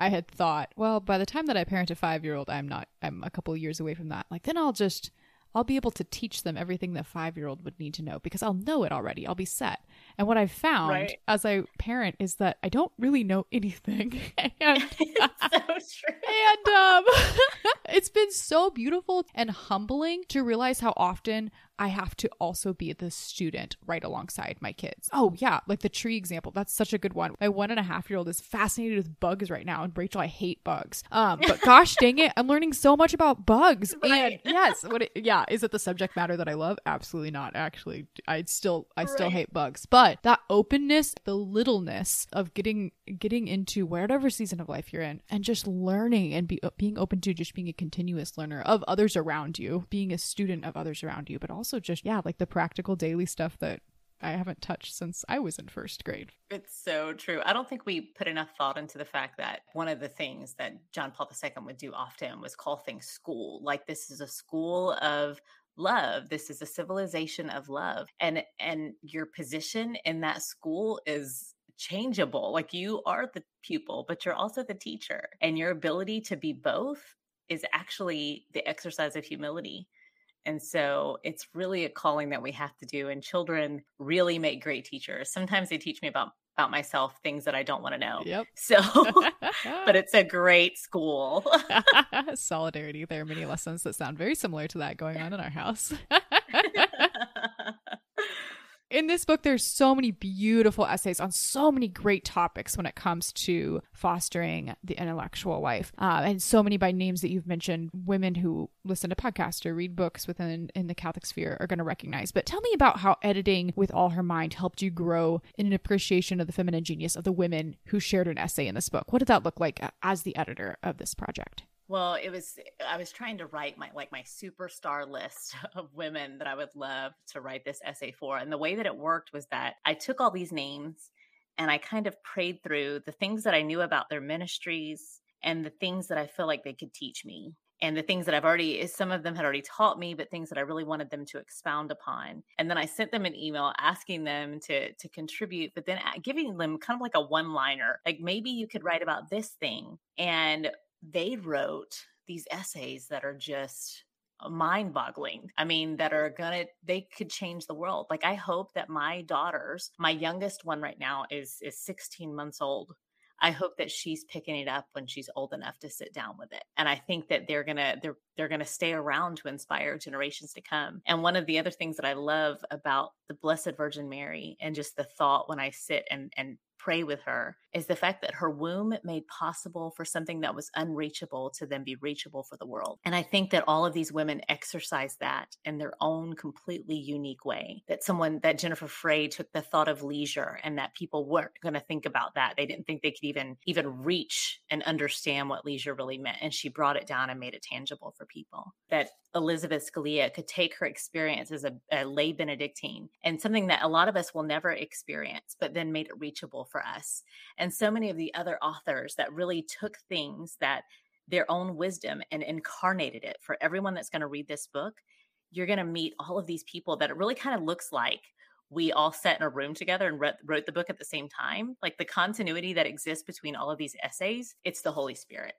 I 0.00 0.08
had 0.08 0.26
thought, 0.26 0.72
well, 0.76 0.98
by 0.98 1.18
the 1.18 1.26
time 1.26 1.44
that 1.46 1.58
I 1.58 1.64
parent 1.64 1.90
a 1.90 1.94
five 1.94 2.24
year 2.24 2.34
old, 2.34 2.48
I'm 2.48 2.66
not, 2.66 2.88
I'm 3.02 3.22
a 3.22 3.30
couple 3.30 3.54
years 3.54 3.78
away 3.80 3.92
from 3.94 4.08
that. 4.08 4.24
Like, 4.30 4.44
then 4.44 4.56
I'll 4.56 4.72
just, 4.72 5.10
I'll 5.54 5.62
be 5.62 5.76
able 5.76 5.90
to 5.92 6.04
teach 6.04 6.42
them 6.42 6.56
everything 6.56 6.94
that 6.94 7.06
five 7.06 7.36
year 7.36 7.46
old 7.46 7.64
would 7.64 7.78
need 7.78 7.92
to 7.94 8.02
know 8.02 8.18
because 8.18 8.42
I'll 8.42 8.54
know 8.54 8.84
it 8.84 8.92
already. 8.92 9.26
I'll 9.26 9.34
be 9.34 9.44
set. 9.44 9.80
And 10.16 10.26
what 10.26 10.38
I've 10.38 10.50
found 10.50 10.90
right. 10.90 11.18
as 11.28 11.44
I 11.44 11.64
parent 11.78 12.16
is 12.18 12.36
that 12.36 12.56
I 12.62 12.70
don't 12.70 12.92
really 12.98 13.24
know 13.24 13.46
anything. 13.52 14.18
and, 14.38 14.52
so 14.60 15.58
true. 15.58 16.14
and 16.28 16.74
um, 16.74 17.04
it's 17.90 18.08
been 18.08 18.30
so 18.32 18.70
beautiful 18.70 19.26
and 19.34 19.50
humbling 19.50 20.22
to 20.28 20.42
realize 20.42 20.80
how 20.80 20.94
often 20.96 21.50
I 21.80 21.88
have 21.88 22.14
to 22.16 22.28
also 22.38 22.74
be 22.74 22.92
the 22.92 23.10
student 23.10 23.78
right 23.86 24.04
alongside 24.04 24.58
my 24.60 24.72
kids. 24.72 25.08
Oh, 25.14 25.32
yeah, 25.38 25.60
like 25.66 25.80
the 25.80 25.88
tree 25.88 26.18
example. 26.18 26.52
That's 26.52 26.74
such 26.74 26.92
a 26.92 26.98
good 26.98 27.14
one. 27.14 27.34
My 27.40 27.48
one 27.48 27.70
and 27.70 27.80
a 27.80 27.82
half 27.82 28.10
year 28.10 28.18
old 28.18 28.28
is 28.28 28.38
fascinated 28.38 28.98
with 28.98 29.18
bugs 29.18 29.50
right 29.50 29.64
now. 29.64 29.82
And 29.82 29.96
Rachel, 29.96 30.20
I 30.20 30.26
hate 30.26 30.62
bugs. 30.62 31.02
Um, 31.10 31.40
but 31.40 31.60
gosh 31.64 31.96
dang 31.96 32.18
it, 32.18 32.34
I'm 32.36 32.46
learning 32.48 32.74
so 32.74 32.98
much 32.98 33.14
about 33.14 33.46
bugs. 33.46 33.94
Right. 34.02 34.42
And 34.44 34.54
yes, 34.54 34.84
what 34.84 35.02
it, 35.02 35.12
yeah, 35.14 35.46
is 35.48 35.62
it 35.62 35.70
the 35.70 35.78
subject 35.78 36.16
matter 36.16 36.36
that 36.36 36.48
I 36.48 36.54
love? 36.54 36.78
Absolutely 36.84 37.30
not. 37.30 37.56
Actually, 37.56 38.06
I 38.28 38.42
still 38.42 38.86
I 38.94 39.06
still 39.06 39.26
right. 39.26 39.32
hate 39.32 39.52
bugs. 39.52 39.86
But 39.86 40.22
that 40.22 40.40
openness, 40.50 41.14
the 41.24 41.34
littleness 41.34 42.26
of 42.30 42.52
getting 42.52 42.92
getting 43.18 43.48
into 43.48 43.86
whatever 43.86 44.28
season 44.28 44.60
of 44.60 44.68
life 44.68 44.92
you're 44.92 45.02
in 45.02 45.22
and 45.30 45.44
just 45.44 45.66
learning 45.66 46.34
and 46.34 46.46
be, 46.46 46.60
being 46.76 46.98
open 46.98 47.20
to 47.22 47.32
just 47.32 47.54
being 47.54 47.68
a 47.68 47.72
continuous 47.72 48.36
learner 48.36 48.60
of 48.62 48.82
others 48.84 49.16
around 49.16 49.58
you, 49.58 49.86
being 49.88 50.12
a 50.12 50.18
student 50.18 50.64
of 50.64 50.76
others 50.76 51.02
around 51.02 51.30
you, 51.30 51.38
but 51.38 51.50
also 51.50 51.60
also 51.60 51.78
just, 51.78 52.04
yeah, 52.04 52.20
like 52.24 52.38
the 52.38 52.46
practical 52.46 52.96
daily 52.96 53.26
stuff 53.26 53.56
that 53.58 53.80
I 54.22 54.32
haven't 54.32 54.60
touched 54.60 54.94
since 54.94 55.24
I 55.28 55.38
was 55.38 55.58
in 55.58 55.68
first 55.68 56.04
grade. 56.04 56.32
It's 56.50 56.74
so 56.82 57.12
true. 57.12 57.40
I 57.44 57.52
don't 57.52 57.68
think 57.68 57.86
we 57.86 58.00
put 58.00 58.26
enough 58.26 58.50
thought 58.58 58.76
into 58.76 58.98
the 58.98 59.04
fact 59.04 59.36
that 59.38 59.60
one 59.72 59.88
of 59.88 60.00
the 60.00 60.08
things 60.08 60.54
that 60.54 60.74
John 60.92 61.10
Paul 61.10 61.30
II 61.30 61.50
would 61.64 61.76
do 61.76 61.92
often 61.92 62.40
was 62.40 62.54
call 62.54 62.78
things 62.78 63.06
school. 63.06 63.60
Like 63.62 63.86
this 63.86 64.10
is 64.10 64.20
a 64.20 64.26
school 64.26 64.92
of 65.02 65.40
love. 65.76 66.28
This 66.28 66.50
is 66.50 66.60
a 66.60 66.66
civilization 66.66 67.48
of 67.50 67.68
love. 67.68 68.08
And 68.20 68.42
and 68.58 68.94
your 69.02 69.26
position 69.26 69.96
in 70.04 70.20
that 70.20 70.42
school 70.42 71.00
is 71.06 71.54
changeable. 71.80 72.52
Like 72.52 72.72
you 72.72 73.02
are 73.06 73.30
the 73.32 73.42
pupil, 73.62 74.04
but 74.06 74.24
you're 74.24 74.34
also 74.34 74.62
the 74.62 74.74
teacher. 74.74 75.28
And 75.40 75.58
your 75.58 75.70
ability 75.70 76.20
to 76.22 76.36
be 76.36 76.52
both 76.52 77.02
is 77.48 77.64
actually 77.72 78.46
the 78.52 78.66
exercise 78.68 79.16
of 79.16 79.24
humility 79.24 79.88
and 80.46 80.62
so 80.62 81.18
it's 81.22 81.46
really 81.54 81.84
a 81.84 81.88
calling 81.88 82.30
that 82.30 82.42
we 82.42 82.52
have 82.52 82.76
to 82.78 82.86
do. 82.86 83.08
And 83.08 83.22
children 83.22 83.82
really 83.98 84.38
make 84.38 84.62
great 84.62 84.84
teachers. 84.84 85.32
Sometimes 85.32 85.68
they 85.68 85.78
teach 85.78 86.00
me 86.02 86.08
about 86.08 86.30
about 86.56 86.70
myself 86.70 87.18
things 87.22 87.44
that 87.44 87.54
I 87.54 87.62
don't 87.62 87.80
want 87.80 87.94
to 87.94 87.98
know. 87.98 88.22
Yep. 88.24 88.46
So, 88.56 88.76
but 89.86 89.96
it's 89.96 90.14
a 90.14 90.24
great 90.24 90.76
school. 90.76 91.44
Solidarity. 92.34 93.04
There 93.04 93.22
are 93.22 93.24
many 93.24 93.46
lessons 93.46 93.82
that 93.84 93.94
sound 93.94 94.18
very 94.18 94.34
similar 94.34 94.66
to 94.68 94.78
that 94.78 94.96
going 94.96 95.16
on 95.18 95.32
in 95.32 95.40
our 95.40 95.48
house. 95.48 95.92
in 98.90 99.06
this 99.06 99.24
book, 99.24 99.42
there's 99.42 99.64
so 99.64 99.94
many 99.94 100.10
beautiful 100.10 100.84
essays 100.84 101.20
on 101.20 101.30
so 101.30 101.70
many 101.70 101.88
great 101.88 102.24
topics 102.24 102.76
when 102.76 102.86
it 102.86 102.94
comes 102.94 103.32
to 103.32 103.82
fostering 103.92 104.74
the 104.82 105.00
intellectual 105.00 105.60
life, 105.60 105.92
uh, 105.98 106.22
and 106.24 106.42
so 106.42 106.62
many 106.62 106.76
by 106.76 106.90
names 106.90 107.20
that 107.20 107.30
you've 107.30 107.46
mentioned. 107.46 107.90
Women 108.04 108.34
who 108.36 108.68
listen 108.84 109.10
to 109.10 109.16
podcasts 109.16 109.64
or 109.64 109.74
read 109.74 109.94
books 109.94 110.26
within 110.26 110.70
in 110.74 110.88
the 110.88 110.94
Catholic 110.94 111.24
sphere 111.24 111.56
are 111.60 111.66
going 111.66 111.78
to 111.78 111.84
recognize. 111.84 112.32
But 112.32 112.46
tell 112.46 112.60
me 112.60 112.72
about 112.74 113.00
how 113.00 113.16
editing 113.22 113.72
with 113.76 113.92
All 113.94 114.10
Her 114.10 114.22
Mind 114.22 114.54
helped 114.54 114.82
you 114.82 114.90
grow 114.90 115.40
in 115.56 115.66
an 115.66 115.72
appreciation 115.72 116.40
of 116.40 116.46
the 116.46 116.52
feminine 116.52 116.84
genius 116.84 117.16
of 117.16 117.24
the 117.24 117.32
women 117.32 117.76
who 117.86 118.00
shared 118.00 118.28
an 118.28 118.38
essay 118.38 118.66
in 118.66 118.74
this 118.74 118.88
book. 118.88 119.12
What 119.12 119.20
did 119.20 119.28
that 119.28 119.44
look 119.44 119.60
like 119.60 119.80
as 120.02 120.22
the 120.22 120.36
editor 120.36 120.76
of 120.82 120.98
this 120.98 121.14
project? 121.14 121.62
Well, 121.90 122.14
it 122.14 122.30
was 122.30 122.56
I 122.86 122.96
was 122.98 123.10
trying 123.10 123.38
to 123.38 123.46
write 123.46 123.76
my 123.76 123.90
like 123.92 124.12
my 124.12 124.22
superstar 124.22 125.10
list 125.10 125.56
of 125.74 125.92
women 125.92 126.38
that 126.38 126.46
I 126.46 126.54
would 126.54 126.76
love 126.76 127.14
to 127.32 127.40
write 127.40 127.64
this 127.64 127.80
essay 127.84 128.12
for. 128.12 128.38
And 128.38 128.52
the 128.52 128.58
way 128.58 128.76
that 128.76 128.86
it 128.86 128.96
worked 128.96 129.32
was 129.32 129.46
that 129.46 129.74
I 129.84 129.94
took 129.94 130.20
all 130.20 130.30
these 130.30 130.52
names 130.52 131.10
and 131.58 131.68
I 131.68 131.78
kind 131.78 132.06
of 132.06 132.22
prayed 132.22 132.62
through 132.62 133.00
the 133.06 133.12
things 133.12 133.42
that 133.42 133.54
I 133.54 133.62
knew 133.62 133.80
about 133.80 134.08
their 134.08 134.20
ministries 134.20 135.20
and 135.42 135.64
the 135.64 135.70
things 135.70 136.06
that 136.06 136.16
I 136.16 136.28
feel 136.28 136.46
like 136.46 136.62
they 136.62 136.74
could 136.74 136.94
teach 136.94 137.24
me 137.24 137.54
and 137.82 137.96
the 137.96 138.02
things 138.02 138.26
that 138.26 138.36
I've 138.36 138.44
already 138.44 138.82
eh, 138.82 138.86
some 138.86 139.10
of 139.10 139.24
them 139.24 139.34
had 139.34 139.44
already 139.44 139.62
taught 139.62 139.98
me 139.98 140.14
but 140.14 140.30
things 140.30 140.48
that 140.50 140.58
I 140.58 140.62
really 140.62 140.84
wanted 140.84 141.10
them 141.10 141.24
to 141.26 141.38
expound 141.38 141.90
upon 141.90 142.44
and 142.56 142.70
then 142.70 142.78
I 142.78 142.86
sent 142.86 143.10
them 143.10 143.24
an 143.24 143.34
email 143.34 143.72
asking 143.78 144.22
them 144.22 144.60
to 144.60 144.92
to 144.92 145.08
contribute 145.08 145.72
but 145.74 145.86
then 145.86 145.98
uh, 145.98 146.20
giving 146.22 146.56
them 146.56 146.78
kind 146.78 146.96
of 146.96 147.02
like 147.02 147.16
a 147.16 147.20
one 147.20 147.52
liner 147.52 147.98
like 148.06 148.20
maybe 148.20 148.50
you 148.50 148.68
could 148.68 148.84
write 148.84 149.02
about 149.02 149.28
this 149.28 149.48
thing 149.48 149.98
and 150.16 150.70
they 151.02 151.36
wrote 151.36 151.94
these 152.26 152.46
essays 152.50 153.08
that 153.08 153.24
are 153.24 153.36
just 153.36 154.04
uh, 154.40 154.48
mind 154.48 154.92
boggling. 154.92 155.50
I 155.56 155.64
mean, 155.64 155.96
that 155.96 156.12
are 156.12 156.30
gonna, 156.30 156.64
they 156.84 157.08
could 157.16 157.30
change 157.30 157.66
the 157.66 157.74
world. 157.74 158.06
Like, 158.10 158.24
I 158.24 158.34
hope 158.34 158.72
that 158.74 158.88
my 158.88 159.22
daughters, 159.22 159.90
my 159.98 160.10
youngest 160.10 160.64
one 160.64 160.80
right 160.80 160.98
now 160.98 161.24
is, 161.30 161.58
is 161.60 161.78
16 161.78 162.34
months 162.34 162.60
old. 162.60 162.94
I 163.42 163.50
hope 163.52 163.78
that 163.78 163.90
she's 163.90 164.24
picking 164.24 164.56
it 164.56 164.68
up 164.68 164.86
when 164.92 165.06
she's 165.06 165.30
old 165.34 165.52
enough 165.54 165.78
to 165.78 165.90
sit 165.90 166.12
down 166.12 166.36
with 166.38 166.52
it. 166.52 166.62
And 166.76 166.88
I 166.88 166.96
think 166.96 167.28
that 167.28 167.48
they're 167.48 167.64
going 167.64 167.78
to 167.78 167.96
they're 168.02 168.18
they're 168.36 168.48
going 168.48 168.60
to 168.60 168.66
stay 168.66 168.92
around 168.92 169.38
to 169.38 169.48
inspire 169.48 169.96
generations 169.96 170.52
to 170.54 170.60
come. 170.60 171.00
And 171.06 171.22
one 171.22 171.36
of 171.36 171.46
the 171.46 171.58
other 171.58 171.70
things 171.70 171.96
that 171.96 172.04
I 172.04 172.12
love 172.12 172.58
about 172.70 173.10
the 173.28 173.34
Blessed 173.34 173.76
Virgin 173.76 174.08
Mary 174.08 174.56
and 174.60 174.74
just 174.74 174.94
the 174.96 175.04
thought 175.04 175.48
when 175.48 175.58
I 175.58 175.70
sit 175.70 176.04
and 176.10 176.32
and 176.36 176.58
pray 176.82 177.02
with 177.02 177.20
her 177.26 177.56
is 177.72 177.86
the 177.86 177.96
fact 177.96 178.22
that 178.22 178.34
her 178.34 178.50
womb 178.50 178.94
made 179.04 179.26
possible 179.26 179.92
for 179.96 180.04
something 180.04 180.40
that 180.40 180.54
was 180.54 180.70
unreachable 180.74 181.50
to 181.50 181.66
then 181.66 181.84
be 181.84 181.96
reachable 181.96 182.42
for 182.42 182.56
the 182.56 182.66
world. 182.66 182.98
And 183.04 183.14
I 183.14 183.22
think 183.22 183.50
that 183.50 183.64
all 183.68 183.86
of 183.86 183.92
these 183.92 184.12
women 184.12 184.40
exercise 184.48 185.16
that 185.20 185.56
in 185.64 185.78
their 185.78 185.92
own 186.00 186.34
completely 186.34 186.96
unique 186.96 187.44
way. 187.44 187.84
That 187.88 188.02
someone, 188.02 188.40
that 188.42 188.58
Jennifer 188.58 188.88
Frey 188.88 189.28
took 189.28 189.52
the 189.52 189.62
thought 189.62 189.88
of 189.88 190.02
leisure 190.02 190.58
and 190.64 190.78
that 190.78 190.94
people 190.94 191.28
weren't 191.28 191.52
going 191.62 191.74
to 191.74 191.80
think 191.80 192.06
about 192.06 192.34
that. 192.34 192.54
They 192.56 192.66
didn't 192.66 192.86
think 192.86 193.02
they 193.02 193.12
could 193.12 193.24
even, 193.24 193.56
even 193.66 194.02
reach 194.02 194.60
and 194.70 194.82
understand 194.82 195.48
what 195.48 195.64
leisure 195.64 195.94
really 195.94 196.18
meant. 196.18 196.38
And 196.40 196.52
she 196.52 196.68
brought 196.68 196.96
it 196.96 197.06
down 197.06 197.30
and 197.30 197.38
made 197.38 197.54
it 197.54 197.62
tangible 197.62 198.14
for 198.16 198.26
people. 198.26 198.74
That 198.90 199.10
Elizabeth 199.34 199.88
Scalia 199.88 200.32
could 200.32 200.48
take 200.48 200.76
her 200.78 200.86
experience 200.86 201.52
as 201.52 201.64
a, 201.64 201.76
a 201.92 202.04
lay 202.04 202.32
Benedictine 202.32 203.08
and 203.22 203.40
something 203.40 203.68
that 203.68 203.82
a 203.82 203.88
lot 203.88 204.08
of 204.08 204.16
us 204.16 204.34
will 204.34 204.42
never 204.42 204.70
experience, 204.70 205.56
but 205.60 205.72
then 205.72 205.92
made 205.92 206.06
it 206.06 206.18
reachable 206.18 206.68
for 206.70 206.84
us 206.86 207.22
and 207.58 207.72
so 207.72 207.90
many 207.90 208.10
of 208.10 208.16
the 208.16 208.32
other 208.34 208.58
authors 208.62 209.14
that 209.16 209.32
really 209.32 209.62
took 209.62 209.98
things 210.08 210.56
that 210.60 210.82
their 211.28 211.50
own 211.50 211.76
wisdom 211.76 212.22
and 212.32 212.42
incarnated 212.42 213.22
it. 213.22 213.36
For 213.40 213.56
everyone 213.60 213.94
that's 213.94 214.10
going 214.10 214.20
to 214.20 214.26
read 214.26 214.48
this 214.48 214.66
book 214.66 214.94
you're 215.50 215.66
going 215.66 215.78
to 215.78 215.84
meet 215.84 216.14
all 216.18 216.38
of 216.38 216.46
these 216.46 216.62
people 216.64 216.96
that 216.96 217.10
it 217.10 217.16
really 217.16 217.34
kind 217.34 217.56
of 217.56 217.62
looks 217.62 217.92
like 217.92 218.20
we 218.70 218.92
all 218.92 219.12
sat 219.12 219.36
in 219.36 219.42
a 219.42 219.48
room 219.48 219.74
together 219.74 220.06
and 220.06 220.20
wrote, 220.20 220.34
wrote 220.44 220.64
the 220.64 220.72
book 220.72 220.88
at 220.88 220.98
the 220.98 221.04
same 221.04 221.28
time. 221.28 221.76
Like 221.82 221.98
the 221.98 222.04
continuity 222.04 222.72
that 222.74 222.86
exists 222.86 223.24
between 223.24 223.56
all 223.56 223.70
of 223.70 223.78
these 223.78 223.96
essays 224.02 224.54
it's 224.64 224.82
the 224.82 224.92
holy 224.92 225.14
spirit 225.14 225.54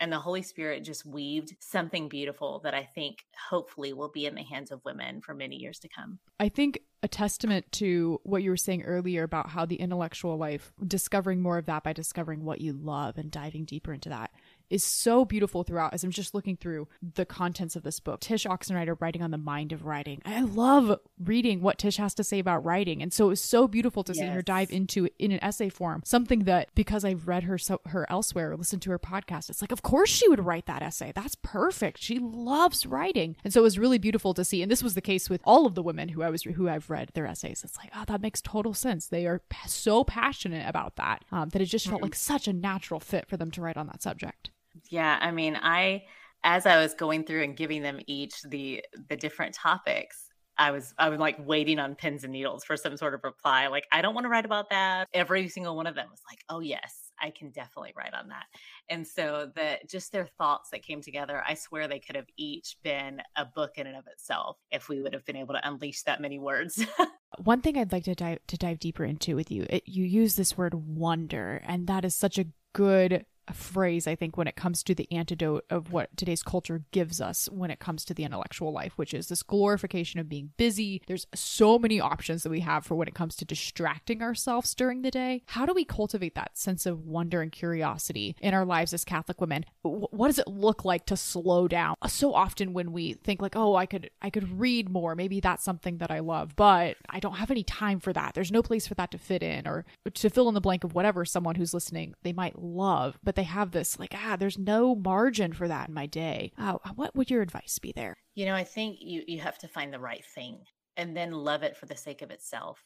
and 0.00 0.10
the 0.10 0.18
Holy 0.18 0.42
Spirit 0.42 0.82
just 0.82 1.04
weaved 1.04 1.54
something 1.60 2.08
beautiful 2.08 2.60
that 2.64 2.74
I 2.74 2.84
think 2.94 3.26
hopefully 3.50 3.92
will 3.92 4.08
be 4.08 4.26
in 4.26 4.34
the 4.34 4.42
hands 4.42 4.70
of 4.70 4.84
women 4.84 5.20
for 5.20 5.34
many 5.34 5.56
years 5.56 5.78
to 5.80 5.88
come. 5.88 6.18
I 6.40 6.48
think 6.48 6.80
a 7.02 7.08
testament 7.08 7.70
to 7.72 8.18
what 8.24 8.42
you 8.42 8.50
were 8.50 8.56
saying 8.56 8.82
earlier 8.82 9.22
about 9.22 9.50
how 9.50 9.66
the 9.66 9.76
intellectual 9.76 10.36
life, 10.36 10.72
discovering 10.86 11.40
more 11.40 11.58
of 11.58 11.66
that 11.66 11.84
by 11.84 11.92
discovering 11.92 12.44
what 12.44 12.60
you 12.60 12.72
love 12.72 13.18
and 13.18 13.30
diving 13.30 13.64
deeper 13.64 13.92
into 13.92 14.08
that, 14.08 14.30
is 14.70 14.84
so 14.84 15.24
beautiful 15.24 15.64
throughout 15.64 15.92
as 15.92 16.04
I'm 16.04 16.10
just 16.10 16.34
looking 16.34 16.56
through 16.56 16.88
the 17.02 17.26
contents 17.26 17.76
of 17.76 17.82
this 17.82 18.00
book. 18.00 18.20
Tsh 18.20 18.46
Oxenreider 18.46 18.96
writing 19.00 19.22
on 19.22 19.30
the 19.30 19.38
mind 19.38 19.72
of 19.72 19.84
writing. 19.84 20.22
I 20.24 20.42
love 20.42 20.98
reading 21.22 21.60
what 21.60 21.78
Tsh 21.78 21.96
has 21.96 22.14
to 22.14 22.24
say 22.24 22.38
about 22.38 22.64
writing. 22.64 23.02
And 23.02 23.12
so 23.12 23.26
it 23.26 23.28
was 23.28 23.42
so 23.42 23.68
beautiful 23.68 24.04
to 24.04 24.12
yes. 24.12 24.20
see 24.20 24.32
her 24.32 24.42
dive 24.42 24.70
into 24.70 25.08
in 25.18 25.32
an 25.32 25.42
essay 25.42 25.68
form, 25.68 26.02
something 26.04 26.44
that 26.44 26.68
because 26.74 27.04
I've 27.04 27.28
read 27.28 27.44
her 27.44 27.58
so 27.58 27.80
her 27.86 28.06
elsewhere, 28.10 28.56
listened 28.56 28.82
to 28.82 28.90
her 28.90 28.98
podcast, 28.98 29.50
it's 29.50 29.60
like, 29.60 29.72
of 29.72 29.82
course 29.82 30.10
she 30.10 30.28
would 30.28 30.44
write 30.44 30.66
that 30.66 30.82
essay. 30.82 31.12
That's 31.14 31.34
perfect. 31.34 31.98
She 31.98 32.18
loves 32.18 32.86
writing. 32.86 33.36
And 33.44 33.52
so 33.52 33.60
it 33.60 33.64
was 33.64 33.78
really 33.78 33.98
beautiful 33.98 34.34
to 34.34 34.44
see. 34.44 34.62
And 34.62 34.70
this 34.70 34.82
was 34.82 34.94
the 34.94 35.00
case 35.00 35.28
with 35.28 35.40
all 35.44 35.66
of 35.66 35.74
the 35.74 35.82
women 35.82 36.10
who 36.10 36.22
I 36.22 36.30
was 36.30 36.42
who 36.42 36.68
I've 36.68 36.90
read 36.90 37.10
their 37.14 37.26
essays. 37.26 37.62
It's 37.64 37.76
like, 37.76 37.90
oh, 37.94 38.04
that 38.06 38.22
makes 38.22 38.40
total 38.40 38.74
sense. 38.74 39.06
They 39.06 39.26
are 39.26 39.42
so 39.66 40.04
passionate 40.04 40.68
about 40.68 40.96
that 40.96 41.24
um, 41.32 41.48
that 41.50 41.62
it 41.62 41.66
just 41.66 41.86
felt 41.86 41.98
mm-hmm. 41.98 42.06
like 42.06 42.14
such 42.14 42.48
a 42.48 42.52
natural 42.52 43.00
fit 43.00 43.28
for 43.28 43.36
them 43.36 43.50
to 43.52 43.60
write 43.60 43.76
on 43.76 43.86
that 43.88 44.02
subject. 44.02 44.50
Yeah, 44.90 45.18
I 45.20 45.30
mean, 45.30 45.56
I 45.56 46.04
as 46.42 46.66
I 46.66 46.78
was 46.78 46.94
going 46.94 47.24
through 47.24 47.42
and 47.42 47.56
giving 47.56 47.82
them 47.82 48.00
each 48.06 48.42
the 48.42 48.84
the 49.08 49.16
different 49.16 49.54
topics, 49.54 50.26
I 50.58 50.72
was 50.72 50.92
I 50.98 51.08
was 51.08 51.18
like 51.18 51.36
waiting 51.38 51.78
on 51.78 51.94
pins 51.94 52.24
and 52.24 52.32
needles 52.32 52.64
for 52.64 52.76
some 52.76 52.96
sort 52.96 53.14
of 53.14 53.20
reply. 53.24 53.68
Like, 53.68 53.84
I 53.92 54.02
don't 54.02 54.14
want 54.14 54.24
to 54.24 54.28
write 54.28 54.44
about 54.44 54.70
that. 54.70 55.08
Every 55.14 55.48
single 55.48 55.76
one 55.76 55.86
of 55.86 55.94
them 55.94 56.08
was 56.10 56.20
like, 56.28 56.40
"Oh 56.48 56.60
yes, 56.60 57.12
I 57.20 57.30
can 57.30 57.50
definitely 57.50 57.92
write 57.96 58.14
on 58.14 58.28
that." 58.28 58.44
And 58.88 59.06
so 59.06 59.50
the 59.54 59.78
just 59.88 60.12
their 60.12 60.26
thoughts 60.38 60.70
that 60.70 60.82
came 60.82 61.02
together, 61.02 61.42
I 61.46 61.54
swear 61.54 61.86
they 61.86 62.00
could 62.00 62.16
have 62.16 62.28
each 62.36 62.76
been 62.82 63.22
a 63.36 63.44
book 63.44 63.72
in 63.76 63.86
and 63.86 63.96
of 63.96 64.06
itself 64.08 64.58
if 64.72 64.88
we 64.88 65.00
would 65.00 65.14
have 65.14 65.24
been 65.24 65.36
able 65.36 65.54
to 65.54 65.66
unleash 65.66 66.02
that 66.02 66.20
many 66.20 66.38
words. 66.38 66.84
One 67.38 67.60
thing 67.60 67.78
I'd 67.78 67.92
like 67.92 68.04
to 68.04 68.14
dive 68.14 68.40
to 68.48 68.56
dive 68.56 68.80
deeper 68.80 69.04
into 69.04 69.36
with 69.36 69.50
you, 69.50 69.66
it, 69.70 69.84
you 69.86 70.04
use 70.04 70.34
this 70.34 70.58
word 70.58 70.74
wonder, 70.74 71.62
and 71.64 71.86
that 71.86 72.04
is 72.04 72.14
such 72.14 72.38
a 72.38 72.46
good 72.72 73.24
phrase, 73.52 74.06
I 74.06 74.14
think, 74.14 74.36
when 74.36 74.46
it 74.46 74.56
comes 74.56 74.82
to 74.84 74.94
the 74.94 75.10
antidote 75.12 75.64
of 75.70 75.92
what 75.92 76.16
today's 76.16 76.42
culture 76.42 76.82
gives 76.90 77.20
us 77.20 77.48
when 77.52 77.70
it 77.70 77.78
comes 77.78 78.04
to 78.04 78.14
the 78.14 78.24
intellectual 78.24 78.72
life, 78.72 78.92
which 78.96 79.14
is 79.14 79.28
this 79.28 79.42
glorification 79.42 80.20
of 80.20 80.28
being 80.28 80.50
busy. 80.56 81.02
There's 81.06 81.26
so 81.34 81.78
many 81.78 82.00
options 82.00 82.42
that 82.42 82.50
we 82.50 82.60
have 82.60 82.84
for 82.84 82.94
when 82.94 83.08
it 83.08 83.14
comes 83.14 83.36
to 83.36 83.44
distracting 83.44 84.22
ourselves 84.22 84.74
during 84.74 85.02
the 85.02 85.10
day. 85.10 85.42
How 85.46 85.66
do 85.66 85.72
we 85.74 85.84
cultivate 85.84 86.34
that 86.34 86.56
sense 86.56 86.86
of 86.86 87.06
wonder 87.06 87.42
and 87.42 87.52
curiosity 87.52 88.36
in 88.40 88.54
our 88.54 88.64
lives 88.64 88.92
as 88.92 89.04
Catholic 89.04 89.40
women? 89.40 89.64
What 89.82 90.28
does 90.28 90.38
it 90.38 90.48
look 90.48 90.84
like 90.84 91.06
to 91.06 91.16
slow 91.16 91.68
down? 91.68 91.94
So 92.08 92.34
often 92.34 92.72
when 92.72 92.92
we 92.92 93.14
think 93.14 93.42
like, 93.42 93.56
oh, 93.56 93.76
I 93.76 93.86
could 93.86 94.10
I 94.22 94.30
could 94.30 94.58
read 94.58 94.88
more, 94.88 95.14
maybe 95.14 95.40
that's 95.40 95.64
something 95.64 95.98
that 95.98 96.10
I 96.10 96.20
love, 96.20 96.56
but 96.56 96.96
I 97.08 97.20
don't 97.20 97.34
have 97.34 97.50
any 97.50 97.62
time 97.62 98.00
for 98.00 98.12
that. 98.12 98.34
There's 98.34 98.52
no 98.52 98.62
place 98.62 98.86
for 98.86 98.94
that 98.94 99.10
to 99.12 99.18
fit 99.18 99.42
in 99.42 99.66
or 99.66 99.84
to 100.14 100.30
fill 100.30 100.48
in 100.48 100.54
the 100.54 100.60
blank 100.60 100.84
of 100.84 100.94
whatever 100.94 101.24
someone 101.24 101.54
who's 101.54 101.74
listening 101.74 102.14
they 102.22 102.32
might 102.32 102.58
love, 102.58 103.18
but 103.22 103.36
they 103.40 103.44
have 103.44 103.70
this 103.70 103.98
like 103.98 104.14
ah 104.14 104.36
there's 104.36 104.58
no 104.58 104.94
margin 104.94 105.54
for 105.54 105.66
that 105.66 105.88
in 105.88 105.94
my 105.94 106.04
day. 106.04 106.52
Uh, 106.58 106.76
what 106.94 107.16
would 107.16 107.30
your 107.30 107.40
advice 107.40 107.78
be 107.78 107.90
there? 107.96 108.18
You 108.34 108.44
know 108.44 108.54
i 108.54 108.64
think 108.64 108.98
you 109.00 109.22
you 109.26 109.40
have 109.40 109.56
to 109.58 109.68
find 109.68 109.92
the 109.92 109.98
right 109.98 110.24
thing 110.34 110.58
and 110.98 111.16
then 111.16 111.32
love 111.32 111.62
it 111.62 111.76
for 111.76 111.86
the 111.86 111.96
sake 111.96 112.20
of 112.20 112.30
itself. 112.30 112.84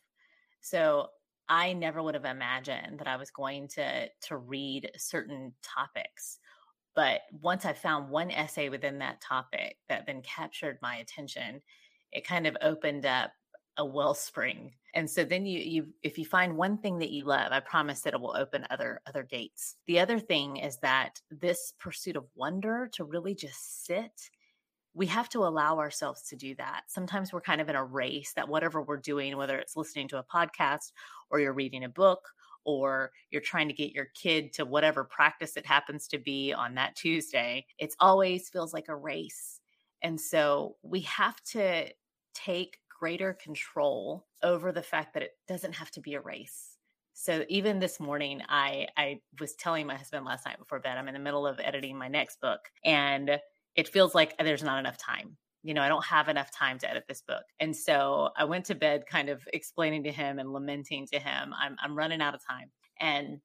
So 0.60 1.08
i 1.48 1.72
never 1.72 2.02
would 2.02 2.14
have 2.14 2.24
imagined 2.24 2.98
that 2.98 3.08
i 3.08 3.16
was 3.16 3.30
going 3.30 3.68
to 3.68 4.08
to 4.22 4.36
read 4.36 4.90
certain 4.96 5.52
topics 5.62 6.38
but 6.94 7.20
once 7.42 7.66
i 7.66 7.72
found 7.72 8.08
one 8.08 8.30
essay 8.30 8.70
within 8.70 8.98
that 8.98 9.20
topic 9.20 9.76
that 9.90 10.06
then 10.06 10.22
captured 10.22 10.78
my 10.80 10.96
attention 10.96 11.60
it 12.12 12.26
kind 12.26 12.46
of 12.46 12.56
opened 12.62 13.04
up 13.04 13.30
a 13.76 13.84
wellspring 13.84 14.72
and 14.94 15.10
so 15.10 15.24
then 15.24 15.44
you 15.44 15.58
you 15.60 15.86
if 16.02 16.18
you 16.18 16.24
find 16.24 16.56
one 16.56 16.78
thing 16.78 16.98
that 16.98 17.10
you 17.10 17.24
love 17.24 17.52
i 17.52 17.60
promise 17.60 18.00
that 18.00 18.14
it 18.14 18.20
will 18.20 18.36
open 18.36 18.66
other 18.70 19.00
other 19.06 19.22
gates 19.22 19.76
the 19.86 20.00
other 20.00 20.18
thing 20.18 20.56
is 20.56 20.78
that 20.78 21.20
this 21.30 21.74
pursuit 21.78 22.16
of 22.16 22.24
wonder 22.34 22.88
to 22.92 23.04
really 23.04 23.34
just 23.34 23.84
sit 23.84 24.30
we 24.94 25.06
have 25.06 25.28
to 25.28 25.40
allow 25.40 25.78
ourselves 25.78 26.22
to 26.22 26.36
do 26.36 26.54
that. 26.54 26.82
Sometimes 26.86 27.32
we're 27.32 27.40
kind 27.40 27.60
of 27.60 27.68
in 27.68 27.74
a 27.74 27.84
race 27.84 28.32
that 28.36 28.48
whatever 28.48 28.80
we're 28.80 28.96
doing 28.96 29.36
whether 29.36 29.58
it's 29.58 29.76
listening 29.76 30.08
to 30.08 30.18
a 30.18 30.24
podcast 30.24 30.92
or 31.30 31.40
you're 31.40 31.52
reading 31.52 31.84
a 31.84 31.88
book 31.88 32.28
or 32.64 33.10
you're 33.30 33.42
trying 33.42 33.68
to 33.68 33.74
get 33.74 33.92
your 33.92 34.06
kid 34.14 34.52
to 34.54 34.64
whatever 34.64 35.04
practice 35.04 35.56
it 35.56 35.66
happens 35.66 36.06
to 36.08 36.18
be 36.18 36.52
on 36.52 36.76
that 36.76 36.94
tuesday 36.94 37.66
it's 37.78 37.96
always 38.00 38.48
feels 38.48 38.72
like 38.72 38.88
a 38.88 38.96
race. 38.96 39.60
And 40.02 40.20
so 40.20 40.76
we 40.82 41.00
have 41.00 41.42
to 41.52 41.88
take 42.34 42.78
greater 42.98 43.34
control 43.34 44.26
over 44.42 44.72
the 44.72 44.82
fact 44.82 45.14
that 45.14 45.22
it 45.22 45.32
doesn't 45.48 45.74
have 45.74 45.90
to 45.92 46.00
be 46.00 46.14
a 46.14 46.20
race. 46.20 46.76
So 47.12 47.44
even 47.48 47.78
this 47.78 48.00
morning, 48.00 48.42
I 48.48 48.88
I 48.96 49.20
was 49.38 49.54
telling 49.54 49.86
my 49.86 49.96
husband 49.96 50.24
last 50.24 50.46
night 50.46 50.58
before 50.58 50.80
bed, 50.80 50.98
I'm 50.98 51.08
in 51.08 51.14
the 51.14 51.20
middle 51.20 51.46
of 51.46 51.60
editing 51.60 51.96
my 51.96 52.08
next 52.08 52.40
book, 52.40 52.60
and 52.84 53.38
it 53.76 53.88
feels 53.88 54.14
like 54.14 54.36
there's 54.38 54.62
not 54.62 54.78
enough 54.78 54.98
time. 54.98 55.36
You 55.62 55.74
know, 55.74 55.82
I 55.82 55.88
don't 55.88 56.04
have 56.04 56.28
enough 56.28 56.50
time 56.50 56.78
to 56.80 56.90
edit 56.90 57.04
this 57.08 57.22
book. 57.22 57.44
And 57.58 57.74
so 57.74 58.30
I 58.36 58.44
went 58.44 58.66
to 58.66 58.74
bed 58.74 59.04
kind 59.06 59.28
of 59.28 59.42
explaining 59.52 60.04
to 60.04 60.12
him 60.12 60.38
and 60.38 60.52
lamenting 60.52 61.06
to 61.12 61.18
him, 61.18 61.54
I'm, 61.58 61.76
I'm 61.82 61.96
running 61.96 62.20
out 62.20 62.34
of 62.34 62.46
time. 62.46 62.70
And 63.00 63.40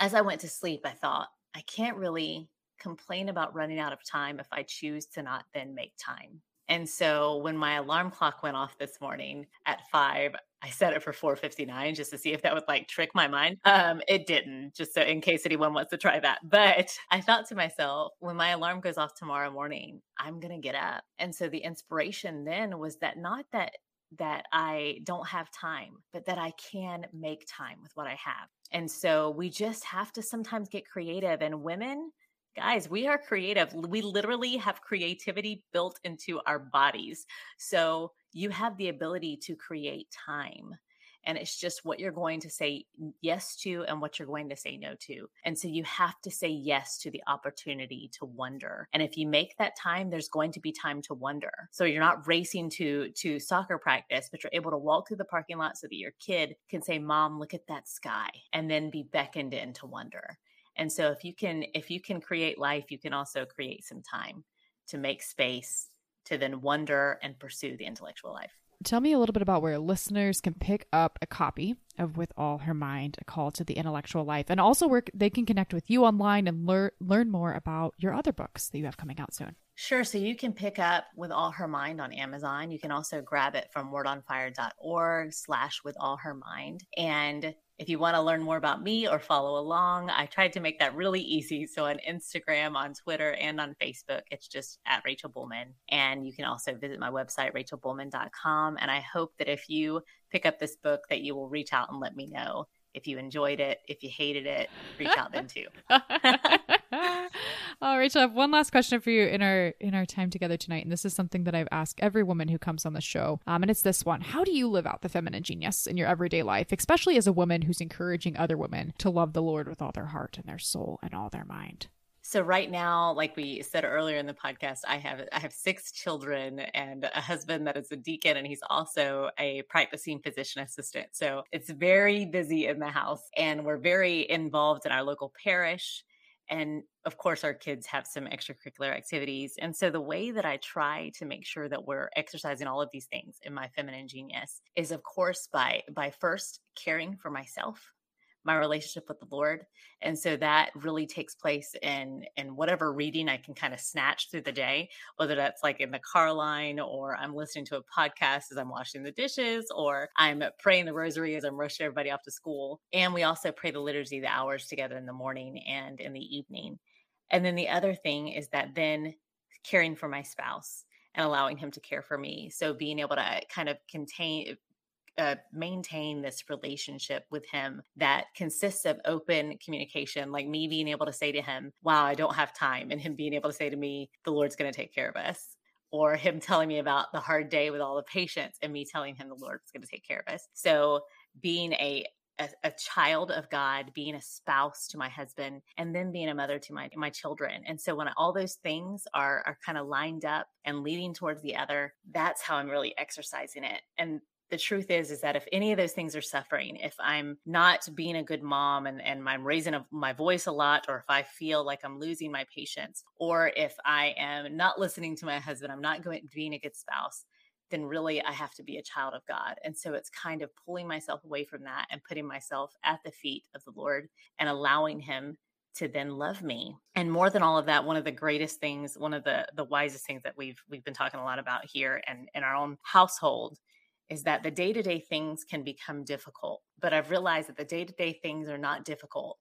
as 0.00 0.14
I 0.14 0.22
went 0.22 0.40
to 0.40 0.48
sleep, 0.48 0.80
I 0.84 0.92
thought, 0.92 1.28
I 1.54 1.60
can't 1.60 1.98
really 1.98 2.48
complain 2.80 3.28
about 3.28 3.54
running 3.54 3.78
out 3.78 3.92
of 3.92 3.98
time 4.04 4.40
if 4.40 4.46
I 4.50 4.62
choose 4.62 5.06
to 5.06 5.22
not 5.22 5.44
then 5.52 5.74
make 5.74 5.92
time. 5.98 6.40
And 6.68 6.88
so 6.88 7.36
when 7.38 7.56
my 7.56 7.74
alarm 7.74 8.10
clock 8.10 8.42
went 8.42 8.56
off 8.56 8.76
this 8.78 9.00
morning 9.00 9.46
at 9.66 9.86
five, 9.90 10.34
I 10.62 10.70
set 10.70 10.94
it 10.94 11.02
for 11.02 11.12
4:59 11.12 11.94
just 11.94 12.10
to 12.10 12.18
see 12.18 12.32
if 12.32 12.42
that 12.42 12.54
would 12.54 12.64
like 12.66 12.88
trick 12.88 13.10
my 13.14 13.28
mind. 13.28 13.58
Um, 13.64 14.02
it 14.08 14.26
didn't, 14.26 14.74
just 14.74 14.94
so 14.94 15.02
in 15.02 15.20
case 15.20 15.46
anyone 15.46 15.74
wants 15.74 15.90
to 15.90 15.96
try 15.96 16.18
that. 16.18 16.40
But 16.48 16.96
I 17.10 17.20
thought 17.20 17.46
to 17.48 17.54
myself, 17.54 18.12
when 18.18 18.36
my 18.36 18.50
alarm 18.50 18.80
goes 18.80 18.98
off 18.98 19.14
tomorrow 19.14 19.50
morning, 19.50 20.02
I'm 20.18 20.40
gonna 20.40 20.58
get 20.58 20.74
up. 20.74 21.04
And 21.18 21.34
so 21.34 21.48
the 21.48 21.58
inspiration 21.58 22.44
then 22.44 22.78
was 22.78 22.96
that 22.98 23.16
not 23.18 23.46
that 23.52 23.72
that 24.18 24.46
I 24.52 25.00
don't 25.04 25.26
have 25.28 25.50
time, 25.50 25.96
but 26.12 26.24
that 26.26 26.38
I 26.38 26.52
can 26.52 27.06
make 27.12 27.44
time 27.48 27.78
with 27.82 27.90
what 27.94 28.06
I 28.06 28.14
have. 28.14 28.48
And 28.72 28.90
so 28.90 29.30
we 29.30 29.50
just 29.50 29.84
have 29.84 30.12
to 30.12 30.22
sometimes 30.22 30.68
get 30.68 30.88
creative. 30.88 31.42
And 31.42 31.62
women, 31.62 32.12
guys, 32.56 32.88
we 32.88 33.06
are 33.06 33.18
creative. 33.18 33.72
We 33.74 34.00
literally 34.00 34.56
have 34.56 34.80
creativity 34.80 35.62
built 35.72 36.00
into 36.04 36.40
our 36.46 36.58
bodies. 36.58 37.26
So 37.58 38.12
you 38.32 38.50
have 38.50 38.76
the 38.76 38.88
ability 38.88 39.38
to 39.42 39.54
create 39.54 40.08
time. 40.10 40.74
And 41.28 41.36
it's 41.36 41.58
just 41.58 41.84
what 41.84 41.98
you're 41.98 42.12
going 42.12 42.38
to 42.40 42.50
say 42.50 42.84
yes 43.20 43.56
to 43.62 43.84
and 43.88 44.00
what 44.00 44.18
you're 44.18 44.28
going 44.28 44.48
to 44.48 44.56
say 44.56 44.76
no 44.76 44.94
to. 45.00 45.26
And 45.44 45.58
so 45.58 45.66
you 45.66 45.82
have 45.82 46.20
to 46.22 46.30
say 46.30 46.48
yes 46.48 46.98
to 46.98 47.10
the 47.10 47.22
opportunity 47.26 48.08
to 48.18 48.26
wonder. 48.26 48.88
And 48.92 49.02
if 49.02 49.16
you 49.16 49.26
make 49.26 49.56
that 49.58 49.76
time, 49.76 50.08
there's 50.08 50.28
going 50.28 50.52
to 50.52 50.60
be 50.60 50.70
time 50.70 51.02
to 51.02 51.14
wonder. 51.14 51.50
So 51.72 51.84
you're 51.84 52.00
not 52.00 52.28
racing 52.28 52.70
to 52.76 53.10
to 53.16 53.40
soccer 53.40 53.76
practice, 53.76 54.28
but 54.30 54.44
you're 54.44 54.52
able 54.52 54.70
to 54.70 54.78
walk 54.78 55.08
through 55.08 55.16
the 55.16 55.24
parking 55.24 55.58
lot 55.58 55.76
so 55.76 55.88
that 55.88 55.96
your 55.96 56.12
kid 56.20 56.54
can 56.70 56.80
say, 56.80 57.00
"Mom, 57.00 57.40
look 57.40 57.54
at 57.54 57.66
that 57.66 57.88
sky," 57.88 58.30
and 58.52 58.70
then 58.70 58.88
be 58.90 59.02
beckoned 59.02 59.52
into 59.52 59.86
wonder. 59.86 60.38
And 60.76 60.90
so 60.90 61.10
if 61.10 61.24
you 61.24 61.34
can 61.34 61.64
if 61.74 61.90
you 61.90 62.00
can 62.00 62.20
create 62.20 62.58
life, 62.58 62.90
you 62.90 62.98
can 62.98 63.12
also 63.12 63.44
create 63.44 63.84
some 63.84 64.02
time 64.02 64.44
to 64.88 64.98
make 64.98 65.22
space 65.22 65.88
to 66.26 66.38
then 66.38 66.60
wonder 66.60 67.18
and 67.22 67.38
pursue 67.38 67.76
the 67.76 67.84
intellectual 67.84 68.32
life. 68.32 68.52
Tell 68.84 69.00
me 69.00 69.12
a 69.12 69.18
little 69.18 69.32
bit 69.32 69.42
about 69.42 69.62
where 69.62 69.78
listeners 69.78 70.40
can 70.40 70.54
pick 70.54 70.86
up 70.92 71.18
a 71.22 71.26
copy 71.26 71.76
of 71.98 72.16
With 72.16 72.32
All 72.36 72.58
Her 72.58 72.74
Mind, 72.74 73.16
A 73.20 73.24
Call 73.24 73.50
to 73.52 73.64
the 73.64 73.74
Intellectual 73.74 74.24
Life, 74.24 74.46
and 74.50 74.60
also 74.60 74.86
where 74.86 75.02
they 75.14 75.30
can 75.30 75.46
connect 75.46 75.72
with 75.72 75.88
you 75.88 76.04
online 76.04 76.46
and 76.46 76.66
learn 76.66 76.90
learn 77.00 77.30
more 77.30 77.54
about 77.54 77.94
your 77.96 78.12
other 78.12 78.32
books 78.32 78.68
that 78.68 78.78
you 78.78 78.84
have 78.84 78.98
coming 78.98 79.18
out 79.18 79.34
soon. 79.34 79.56
Sure. 79.78 80.04
So 80.04 80.16
you 80.16 80.34
can 80.34 80.54
pick 80.54 80.78
up 80.78 81.04
With 81.16 81.30
All 81.30 81.50
Her 81.50 81.68
Mind 81.68 82.00
on 82.00 82.10
Amazon. 82.10 82.70
You 82.70 82.78
can 82.78 82.90
also 82.90 83.20
grab 83.20 83.54
it 83.54 83.68
from 83.70 83.92
wordonfire.org 83.92 85.34
slash 85.34 85.82
With 85.84 85.96
All 86.00 86.16
Her 86.16 86.32
Mind. 86.32 86.82
And 86.96 87.54
if 87.78 87.90
you 87.90 87.98
want 87.98 88.16
to 88.16 88.22
learn 88.22 88.42
more 88.42 88.56
about 88.56 88.82
me 88.82 89.06
or 89.06 89.18
follow 89.18 89.60
along, 89.60 90.08
I 90.08 90.24
tried 90.24 90.54
to 90.54 90.60
make 90.60 90.78
that 90.78 90.96
really 90.96 91.20
easy. 91.20 91.66
So 91.66 91.84
on 91.84 91.98
Instagram, 92.08 92.74
on 92.74 92.94
Twitter, 92.94 93.34
and 93.34 93.60
on 93.60 93.76
Facebook, 93.78 94.22
it's 94.30 94.48
just 94.48 94.78
at 94.86 95.02
Rachel 95.04 95.28
Bulman. 95.28 95.74
And 95.90 96.26
you 96.26 96.32
can 96.32 96.46
also 96.46 96.74
visit 96.74 96.98
my 96.98 97.10
website, 97.10 97.52
rachelbulman.com. 97.52 98.78
And 98.80 98.90
I 98.90 99.00
hope 99.00 99.34
that 99.38 99.48
if 99.48 99.68
you 99.68 100.00
pick 100.30 100.46
up 100.46 100.58
this 100.58 100.76
book, 100.76 101.02
that 101.10 101.20
you 101.20 101.34
will 101.34 101.50
reach 101.50 101.74
out 101.74 101.90
and 101.90 102.00
let 102.00 102.16
me 102.16 102.28
know 102.28 102.66
if 102.96 103.06
you 103.06 103.18
enjoyed 103.18 103.60
it, 103.60 103.82
if 103.86 104.02
you 104.02 104.08
hated 104.08 104.46
it, 104.46 104.70
reach 104.98 105.16
out 105.16 105.30
then 105.30 105.46
too. 105.46 105.66
oh, 107.82 107.98
Rachel, 107.98 108.20
I 108.20 108.22
have 108.22 108.32
one 108.32 108.50
last 108.50 108.70
question 108.70 109.00
for 109.00 109.10
you 109.10 109.26
in 109.26 109.42
our 109.42 109.74
in 109.80 109.94
our 109.94 110.06
time 110.06 110.30
together 110.30 110.56
tonight, 110.56 110.82
and 110.82 110.90
this 110.90 111.04
is 111.04 111.12
something 111.12 111.44
that 111.44 111.54
I've 111.54 111.68
asked 111.70 112.00
every 112.00 112.22
woman 112.22 112.48
who 112.48 112.58
comes 112.58 112.86
on 112.86 112.94
the 112.94 113.02
show. 113.02 113.38
Um, 113.46 113.62
and 113.62 113.70
it's 113.70 113.82
this 113.82 114.04
one: 114.04 114.22
How 114.22 114.42
do 114.42 114.52
you 114.52 114.66
live 114.66 114.86
out 114.86 115.02
the 115.02 115.10
feminine 115.10 115.42
genius 115.42 115.86
in 115.86 115.98
your 115.98 116.08
everyday 116.08 116.42
life, 116.42 116.68
especially 116.72 117.18
as 117.18 117.26
a 117.26 117.32
woman 117.32 117.62
who's 117.62 117.82
encouraging 117.82 118.36
other 118.36 118.56
women 118.56 118.94
to 118.98 119.10
love 119.10 119.34
the 119.34 119.42
Lord 119.42 119.68
with 119.68 119.82
all 119.82 119.92
their 119.92 120.06
heart 120.06 120.38
and 120.38 120.46
their 120.46 120.58
soul 120.58 120.98
and 121.02 121.12
all 121.12 121.28
their 121.28 121.44
mind? 121.44 121.88
So 122.28 122.40
right 122.40 122.68
now, 122.68 123.12
like 123.12 123.36
we 123.36 123.62
said 123.62 123.84
earlier 123.84 124.16
in 124.16 124.26
the 124.26 124.34
podcast, 124.34 124.80
I 124.88 124.96
have 124.96 125.28
I 125.30 125.38
have 125.38 125.52
six 125.52 125.92
children 125.92 126.58
and 126.58 127.08
a 127.14 127.20
husband 127.20 127.68
that 127.68 127.76
is 127.76 127.92
a 127.92 127.96
deacon 127.96 128.36
and 128.36 128.44
he's 128.44 128.64
also 128.68 129.30
a 129.38 129.62
practicing 129.68 130.18
physician 130.18 130.60
assistant. 130.60 131.06
So 131.12 131.44
it's 131.52 131.70
very 131.70 132.24
busy 132.26 132.66
in 132.66 132.80
the 132.80 132.88
house 132.88 133.22
and 133.36 133.64
we're 133.64 133.76
very 133.76 134.28
involved 134.28 134.86
in 134.86 134.90
our 134.90 135.04
local 135.04 135.32
parish 135.44 136.02
and 136.48 136.82
of 137.04 137.16
course 137.16 137.44
our 137.44 137.54
kids 137.54 137.86
have 137.86 138.08
some 138.08 138.24
extracurricular 138.24 138.92
activities 138.92 139.54
and 139.58 139.74
so 139.74 139.90
the 139.90 140.00
way 140.00 140.30
that 140.30 140.44
i 140.44 140.56
try 140.58 141.10
to 141.12 141.24
make 141.24 141.44
sure 141.44 141.68
that 141.68 141.84
we're 141.84 142.08
exercising 142.14 142.68
all 142.68 142.80
of 142.80 142.88
these 142.92 143.06
things 143.06 143.38
in 143.42 143.52
my 143.52 143.66
feminine 143.74 144.06
genius 144.06 144.60
is 144.76 144.92
of 144.92 145.02
course 145.02 145.48
by 145.52 145.82
by 145.92 146.08
first 146.08 146.60
caring 146.76 147.16
for 147.16 147.32
myself 147.32 147.95
my 148.46 148.56
relationship 148.56 149.04
with 149.08 149.18
the 149.20 149.26
Lord. 149.30 149.66
And 150.02 150.18
so 150.18 150.36
that 150.36 150.70
really 150.74 151.06
takes 151.06 151.34
place 151.34 151.74
in 151.82 152.24
in 152.36 152.54
whatever 152.54 152.92
reading 152.92 153.28
I 153.28 153.36
can 153.38 153.54
kind 153.54 153.74
of 153.74 153.80
snatch 153.80 154.30
through 154.30 154.42
the 154.42 154.52
day, 154.52 154.88
whether 155.16 155.34
that's 155.34 155.62
like 155.62 155.80
in 155.80 155.90
the 155.90 155.98
car 155.98 156.32
line 156.32 156.78
or 156.78 157.16
I'm 157.16 157.34
listening 157.34 157.64
to 157.66 157.78
a 157.78 157.82
podcast 157.82 158.52
as 158.52 158.58
I'm 158.58 158.70
washing 158.70 159.02
the 159.02 159.10
dishes 159.10 159.66
or 159.74 160.08
I'm 160.16 160.42
praying 160.58 160.86
the 160.86 160.94
rosary 160.94 161.34
as 161.36 161.44
I'm 161.44 161.56
rushing 161.56 161.84
everybody 161.84 162.10
off 162.10 162.22
to 162.22 162.30
school. 162.30 162.80
And 162.92 163.12
we 163.12 163.24
also 163.24 163.52
pray 163.52 163.72
the 163.72 163.80
liturgy 163.80 164.20
the 164.20 164.28
hours 164.28 164.66
together 164.66 164.96
in 164.96 165.06
the 165.06 165.12
morning 165.12 165.62
and 165.68 166.00
in 166.00 166.12
the 166.12 166.36
evening. 166.36 166.78
And 167.30 167.44
then 167.44 167.56
the 167.56 167.68
other 167.68 167.94
thing 167.94 168.28
is 168.28 168.48
that 168.48 168.74
then 168.74 169.14
caring 169.64 169.96
for 169.96 170.08
my 170.08 170.22
spouse 170.22 170.84
and 171.16 171.26
allowing 171.26 171.56
him 171.56 171.70
to 171.72 171.80
care 171.80 172.02
for 172.02 172.16
me. 172.16 172.50
So 172.50 172.74
being 172.74 173.00
able 173.00 173.16
to 173.16 173.40
kind 173.52 173.68
of 173.68 173.78
contain 173.90 174.56
uh, 175.18 175.36
maintain 175.52 176.22
this 176.22 176.44
relationship 176.48 177.24
with 177.30 177.46
him 177.46 177.82
that 177.96 178.26
consists 178.34 178.84
of 178.84 179.00
open 179.04 179.58
communication, 179.64 180.32
like 180.32 180.46
me 180.46 180.68
being 180.68 180.88
able 180.88 181.06
to 181.06 181.12
say 181.12 181.32
to 181.32 181.42
him, 181.42 181.72
Wow, 181.82 182.04
I 182.04 182.14
don't 182.14 182.34
have 182.34 182.52
time, 182.52 182.90
and 182.90 183.00
him 183.00 183.14
being 183.14 183.34
able 183.34 183.50
to 183.50 183.56
say 183.56 183.70
to 183.70 183.76
me, 183.76 184.10
The 184.24 184.32
Lord's 184.32 184.56
going 184.56 184.70
to 184.70 184.76
take 184.76 184.94
care 184.94 185.08
of 185.08 185.16
us. 185.16 185.56
Or 185.92 186.16
him 186.16 186.40
telling 186.40 186.68
me 186.68 186.78
about 186.78 187.12
the 187.12 187.20
hard 187.20 187.48
day 187.48 187.70
with 187.70 187.80
all 187.80 187.96
the 187.96 188.02
patients 188.02 188.58
and 188.60 188.72
me 188.72 188.84
telling 188.84 189.14
him 189.14 189.28
the 189.28 189.36
Lord's 189.36 189.70
going 189.70 189.82
to 189.82 189.88
take 189.88 190.06
care 190.06 190.22
of 190.26 190.34
us. 190.34 190.48
So, 190.52 191.02
being 191.40 191.72
a 191.74 192.06
a, 192.38 192.48
a, 192.64 192.70
child 192.72 193.30
of 193.30 193.48
God, 193.48 193.92
being 193.94 194.14
a 194.14 194.20
spouse 194.20 194.88
to 194.88 194.98
my 194.98 195.08
husband, 195.08 195.62
and 195.78 195.94
then 195.94 196.12
being 196.12 196.28
a 196.28 196.34
mother 196.34 196.58
to 196.58 196.72
my 196.72 196.90
my 196.94 197.10
children. 197.10 197.62
And 197.66 197.80
so 197.80 197.94
when 197.94 198.08
all 198.16 198.32
those 198.32 198.54
things 198.54 199.04
are 199.14 199.42
are 199.46 199.58
kind 199.64 199.78
of 199.78 199.86
lined 199.86 200.24
up 200.24 200.46
and 200.64 200.82
leading 200.82 201.14
towards 201.14 201.42
the 201.42 201.56
other, 201.56 201.94
that's 202.12 202.42
how 202.42 202.56
I'm 202.56 202.68
really 202.68 202.94
exercising 202.98 203.64
it. 203.64 203.80
And 203.96 204.20
the 204.50 204.56
truth 204.56 204.90
is 204.90 205.10
is 205.10 205.20
that 205.20 205.36
if 205.36 205.46
any 205.52 205.72
of 205.72 205.78
those 205.78 205.92
things 205.92 206.14
are 206.14 206.22
suffering 206.22 206.76
if 206.76 206.94
i'm 207.00 207.36
not 207.46 207.88
being 207.94 208.16
a 208.16 208.22
good 208.22 208.42
mom 208.42 208.86
and, 208.86 209.02
and 209.02 209.28
i'm 209.28 209.46
raising 209.46 209.74
a, 209.74 209.84
my 209.90 210.12
voice 210.12 210.46
a 210.46 210.52
lot 210.52 210.86
or 210.88 210.98
if 210.98 211.04
i 211.08 211.22
feel 211.22 211.64
like 211.64 211.80
i'm 211.84 211.98
losing 211.98 212.30
my 212.30 212.44
patience 212.54 213.04
or 213.18 213.52
if 213.56 213.74
i 213.84 214.14
am 214.16 214.56
not 214.56 214.78
listening 214.78 215.16
to 215.16 215.26
my 215.26 215.38
husband 215.38 215.72
i'm 215.72 215.80
not 215.80 216.02
going 216.02 216.20
being 216.34 216.54
a 216.54 216.58
good 216.58 216.76
spouse 216.76 217.24
then 217.70 217.84
really 217.84 218.22
i 218.22 218.32
have 218.32 218.54
to 218.54 218.62
be 218.62 218.76
a 218.76 218.82
child 218.82 219.14
of 219.14 219.26
god. 219.26 219.56
And 219.64 219.76
so 219.76 219.94
it's 219.94 220.10
kind 220.10 220.42
of 220.42 220.50
pulling 220.64 220.86
myself 220.86 221.24
away 221.24 221.44
from 221.44 221.64
that 221.64 221.86
and 221.90 222.02
putting 222.04 222.26
myself 222.26 222.72
at 222.84 223.00
the 223.04 223.10
feet 223.10 223.44
of 223.54 223.64
the 223.64 223.72
lord 223.74 224.08
and 224.38 224.48
allowing 224.48 225.00
him 225.00 225.36
to 225.74 225.88
then 225.88 226.10
love 226.10 226.42
me. 226.42 226.74
And 226.94 227.12
more 227.12 227.28
than 227.28 227.42
all 227.42 227.58
of 227.58 227.66
that 227.66 227.84
one 227.84 227.96
of 227.96 228.04
the 228.04 228.12
greatest 228.12 228.60
things 228.60 228.96
one 228.96 229.14
of 229.14 229.24
the 229.24 229.46
the 229.56 229.64
wisest 229.64 230.06
things 230.06 230.22
that 230.22 230.36
we've 230.36 230.62
we've 230.70 230.84
been 230.84 230.94
talking 230.94 231.20
a 231.20 231.24
lot 231.24 231.38
about 231.38 231.64
here 231.64 232.02
and 232.06 232.28
in 232.34 232.42
our 232.44 232.54
own 232.54 232.78
household 232.82 233.58
is 234.08 234.22
that 234.22 234.42
the 234.42 234.50
day 234.50 234.72
to 234.72 234.82
day 234.82 235.00
things 235.00 235.44
can 235.44 235.62
become 235.62 236.04
difficult. 236.04 236.62
But 236.80 236.92
I've 236.92 237.10
realized 237.10 237.48
that 237.48 237.56
the 237.56 237.64
day 237.64 237.84
to 237.84 237.92
day 237.92 238.12
things 238.22 238.48
are 238.48 238.58
not 238.58 238.84
difficult 238.84 239.38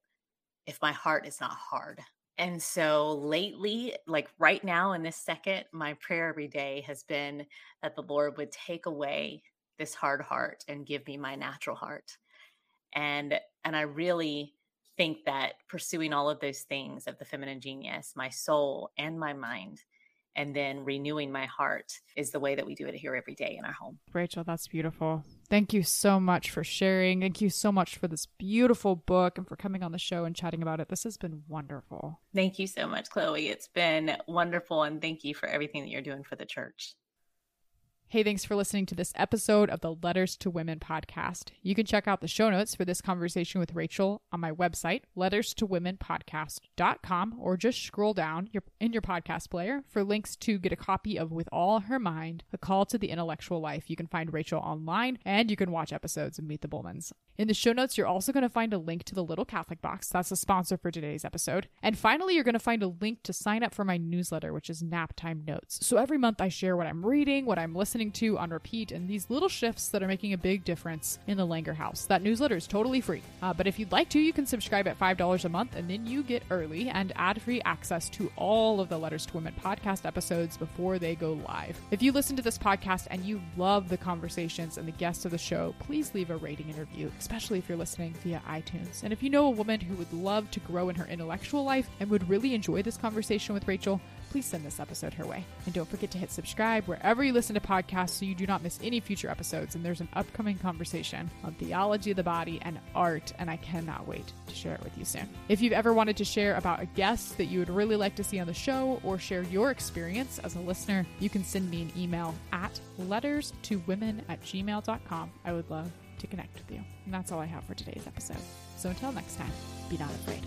if 0.65 0.81
my 0.81 0.91
heart 0.91 1.27
is 1.27 1.39
not 1.39 1.51
hard. 1.51 2.01
And 2.37 2.61
so 2.61 3.13
lately, 3.13 3.95
like 4.07 4.29
right 4.39 4.63
now 4.63 4.93
in 4.93 5.03
this 5.03 5.15
second, 5.15 5.65
my 5.71 5.93
prayer 5.95 6.27
every 6.27 6.47
day 6.47 6.83
has 6.85 7.03
been 7.03 7.45
that 7.81 7.95
the 7.95 8.01
Lord 8.01 8.37
would 8.37 8.51
take 8.51 8.87
away 8.87 9.43
this 9.77 9.93
hard 9.93 10.21
heart 10.21 10.63
and 10.67 10.85
give 10.85 11.05
me 11.07 11.17
my 11.17 11.35
natural 11.35 11.75
heart. 11.75 12.17
And 12.93 13.39
and 13.63 13.75
I 13.75 13.81
really 13.81 14.53
think 14.97 15.25
that 15.25 15.53
pursuing 15.67 16.13
all 16.13 16.29
of 16.29 16.39
those 16.39 16.61
things 16.61 17.07
of 17.07 17.17
the 17.17 17.25
feminine 17.25 17.59
genius, 17.59 18.13
my 18.15 18.29
soul 18.29 18.91
and 18.97 19.19
my 19.19 19.33
mind, 19.33 19.83
and 20.35 20.55
then 20.55 20.83
renewing 20.83 21.31
my 21.31 21.45
heart 21.45 21.99
is 22.15 22.31
the 22.31 22.39
way 22.39 22.55
that 22.55 22.65
we 22.65 22.75
do 22.75 22.87
it 22.87 22.95
here 22.95 23.15
every 23.15 23.35
day 23.35 23.55
in 23.57 23.65
our 23.65 23.73
home. 23.73 23.99
Rachel, 24.13 24.43
that's 24.43 24.67
beautiful. 24.67 25.23
Thank 25.49 25.73
you 25.73 25.83
so 25.83 26.19
much 26.19 26.49
for 26.51 26.63
sharing. 26.63 27.21
Thank 27.21 27.41
you 27.41 27.49
so 27.49 27.71
much 27.71 27.97
for 27.97 28.07
this 28.07 28.25
beautiful 28.25 28.95
book 28.95 29.37
and 29.37 29.47
for 29.47 29.55
coming 29.55 29.83
on 29.83 29.91
the 29.91 29.99
show 29.99 30.25
and 30.25 30.35
chatting 30.35 30.61
about 30.61 30.79
it. 30.79 30.89
This 30.89 31.03
has 31.03 31.17
been 31.17 31.43
wonderful. 31.47 32.19
Thank 32.33 32.59
you 32.59 32.67
so 32.67 32.87
much, 32.87 33.09
Chloe. 33.09 33.47
It's 33.47 33.67
been 33.67 34.17
wonderful. 34.27 34.83
And 34.83 35.01
thank 35.01 35.23
you 35.23 35.35
for 35.35 35.47
everything 35.47 35.83
that 35.83 35.89
you're 35.89 36.01
doing 36.01 36.23
for 36.23 36.35
the 36.35 36.45
church. 36.45 36.95
Hey, 38.07 38.21
thanks 38.21 38.45
for 38.45 38.55
listening 38.55 38.85
to 38.85 38.95
this 38.95 39.11
episode 39.15 39.67
of 39.71 39.81
the 39.81 39.95
Letters 39.95 40.37
to 40.37 40.51
Women 40.51 40.77
podcast. 40.77 41.49
You 41.63 41.73
can 41.73 41.87
check 41.87 42.07
out 42.07 42.21
the 42.21 42.27
show 42.27 42.51
notes 42.51 42.75
for 42.75 42.85
this 42.85 43.01
conversation 43.01 43.59
with 43.59 43.73
Rachel 43.73 44.21
on 44.31 44.39
my 44.39 44.51
website, 44.51 45.01
letters 45.15 45.55
to 45.55 45.65
women 45.65 45.97
letterstowomenpodcast.com, 45.97 47.35
or 47.39 47.57
just 47.57 47.83
scroll 47.83 48.13
down 48.13 48.47
your, 48.53 48.61
in 48.79 48.93
your 48.93 49.01
podcast 49.01 49.49
player 49.49 49.81
for 49.87 50.03
links 50.03 50.35
to 50.37 50.59
get 50.59 50.71
a 50.71 50.75
copy 50.77 51.17
of 51.17 51.31
With 51.31 51.49
All 51.51 51.79
Her 51.79 51.97
Mind, 51.97 52.43
A 52.53 52.59
Call 52.59 52.85
to 52.85 52.99
the 52.99 53.09
Intellectual 53.09 53.59
Life. 53.59 53.89
You 53.89 53.95
can 53.95 54.07
find 54.07 54.31
Rachel 54.31 54.59
online 54.59 55.17
and 55.25 55.49
you 55.49 55.57
can 55.57 55.71
watch 55.71 55.91
episodes 55.91 56.37
of 56.37 56.45
Meet 56.45 56.61
the 56.61 56.67
Bulmans. 56.67 57.11
In 57.37 57.47
the 57.47 57.53
show 57.53 57.73
notes, 57.73 57.97
you're 57.97 58.07
also 58.07 58.31
going 58.31 58.43
to 58.43 58.49
find 58.49 58.71
a 58.71 58.77
link 58.77 59.03
to 59.05 59.15
the 59.15 59.23
Little 59.23 59.45
Catholic 59.45 59.81
Box. 59.81 60.09
That's 60.09 60.29
the 60.29 60.35
sponsor 60.35 60.77
for 60.77 60.91
today's 60.91 61.25
episode. 61.25 61.67
And 61.81 61.97
finally, 61.97 62.35
you're 62.35 62.45
going 62.45 62.53
to 62.53 62.59
find 62.59 62.83
a 62.83 62.87
link 62.87 63.23
to 63.23 63.33
sign 63.33 63.63
up 63.63 63.73
for 63.73 63.83
my 63.83 63.97
newsletter, 63.97 64.53
which 64.53 64.69
is 64.69 64.83
Naptime 64.83 65.45
Notes. 65.45 65.85
So 65.85 65.97
every 65.97 66.17
month 66.17 66.39
I 66.39 66.49
share 66.49 66.77
what 66.77 66.87
I'm 66.87 67.05
reading, 67.05 67.45
what 67.45 67.59
I'm 67.59 67.73
listening 67.95 68.11
to 68.11 68.37
on 68.37 68.49
repeat, 68.49 68.91
and 68.91 69.07
these 69.07 69.29
little 69.29 69.47
shifts 69.47 69.87
that 69.87 70.03
are 70.03 70.07
making 70.07 70.33
a 70.33 70.37
big 70.37 70.65
difference 70.65 71.17
in 71.27 71.37
the 71.37 71.47
Langer 71.47 71.73
house. 71.73 72.05
That 72.07 72.21
newsletter 72.21 72.57
is 72.57 72.67
totally 72.67 72.99
free. 72.99 73.21
Uh, 73.41 73.53
but 73.53 73.67
if 73.67 73.79
you'd 73.79 73.93
like 73.93 74.09
to, 74.09 74.19
you 74.19 74.33
can 74.33 74.45
subscribe 74.45 74.85
at 74.85 74.99
$5 74.99 75.45
a 75.45 75.47
month, 75.47 75.77
and 75.77 75.89
then 75.89 76.05
you 76.05 76.21
get 76.21 76.43
early 76.51 76.89
and 76.89 77.13
ad 77.15 77.41
free 77.41 77.61
access 77.61 78.09
to 78.09 78.29
all 78.35 78.81
of 78.81 78.89
the 78.89 78.97
Letters 78.97 79.25
to 79.27 79.35
Women 79.35 79.53
podcast 79.63 80.05
episodes 80.05 80.57
before 80.57 80.99
they 80.99 81.15
go 81.15 81.39
live. 81.47 81.79
If 81.89 82.03
you 82.03 82.11
listen 82.11 82.35
to 82.35 82.41
this 82.41 82.57
podcast 82.57 83.07
and 83.11 83.23
you 83.23 83.41
love 83.55 83.87
the 83.87 83.95
conversations 83.95 84.77
and 84.77 84.85
the 84.85 84.91
guests 84.91 85.23
of 85.23 85.31
the 85.31 85.37
show, 85.37 85.73
please 85.79 86.13
leave 86.13 86.31
a 86.31 86.35
rating 86.35 86.69
and 86.69 86.77
review 86.77 87.09
especially 87.17 87.59
if 87.59 87.69
you're 87.69 87.77
listening 87.77 88.13
via 88.23 88.41
iTunes. 88.47 89.03
And 89.03 89.13
if 89.13 89.23
you 89.23 89.29
know 89.29 89.45
a 89.45 89.51
woman 89.51 89.79
who 89.79 89.95
would 89.95 90.11
love 90.11 90.51
to 90.51 90.59
grow 90.61 90.89
in 90.89 90.95
her 90.95 91.05
intellectual 91.05 91.63
life 91.63 91.89
and 92.01 92.09
would 92.09 92.29
really 92.29 92.53
enjoy 92.53 92.81
this 92.81 92.97
conversation 92.97 93.53
with 93.53 93.67
Rachel, 93.67 94.01
please 94.35 94.45
send 94.45 94.65
this 94.65 94.81
episode 94.81 95.13
her 95.13 95.25
way. 95.25 95.45
And 95.65 95.73
don't 95.73 95.87
forget 95.87 96.11
to 96.11 96.17
hit 96.17 96.29
subscribe 96.29 96.83
wherever 96.87 97.23
you 97.23 97.31
listen 97.31 97.53
to 97.53 97.61
podcasts 97.61 98.09
so 98.09 98.25
you 98.25 98.35
do 98.35 98.45
not 98.45 98.61
miss 98.61 98.77
any 98.83 98.99
future 98.99 99.29
episodes. 99.29 99.75
And 99.75 99.85
there's 99.85 100.01
an 100.01 100.09
upcoming 100.11 100.57
conversation 100.57 101.31
on 101.45 101.53
theology 101.53 102.11
of 102.11 102.17
the 102.17 102.23
body 102.23 102.59
and 102.63 102.77
art, 102.93 103.31
and 103.39 103.49
I 103.49 103.55
cannot 103.55 104.09
wait 104.09 104.33
to 104.47 104.53
share 104.53 104.75
it 104.75 104.83
with 104.83 104.97
you 104.97 105.05
soon. 105.05 105.29
If 105.47 105.61
you've 105.61 105.71
ever 105.71 105.93
wanted 105.93 106.17
to 106.17 106.25
share 106.25 106.57
about 106.57 106.81
a 106.81 106.85
guest 106.85 107.37
that 107.37 107.45
you 107.45 107.59
would 107.59 107.69
really 107.69 107.95
like 107.95 108.15
to 108.15 108.25
see 108.25 108.37
on 108.41 108.47
the 108.47 108.53
show 108.53 108.99
or 109.05 109.17
share 109.17 109.43
your 109.43 109.71
experience 109.71 110.37
as 110.39 110.55
a 110.55 110.59
listener, 110.59 111.05
you 111.21 111.29
can 111.29 111.45
send 111.45 111.71
me 111.71 111.83
an 111.83 111.93
email 111.95 112.35
at 112.51 112.77
letters 112.97 113.53
to 113.61 113.81
women 113.87 114.21
at 114.27 114.41
gmail.com. 114.41 115.31
I 115.45 115.53
would 115.53 115.69
love 115.69 115.89
to 116.19 116.27
connect 116.27 116.55
with 116.55 116.69
you. 116.71 116.83
And 117.05 117.13
that's 117.13 117.31
all 117.31 117.39
I 117.39 117.45
have 117.45 117.63
for 117.63 117.73
today's 117.73 118.05
episode. 118.05 118.35
So 118.75 118.89
until 118.89 119.13
next 119.13 119.37
time, 119.37 119.51
be 119.89 119.97
not 119.97 120.09
afraid. 120.09 120.45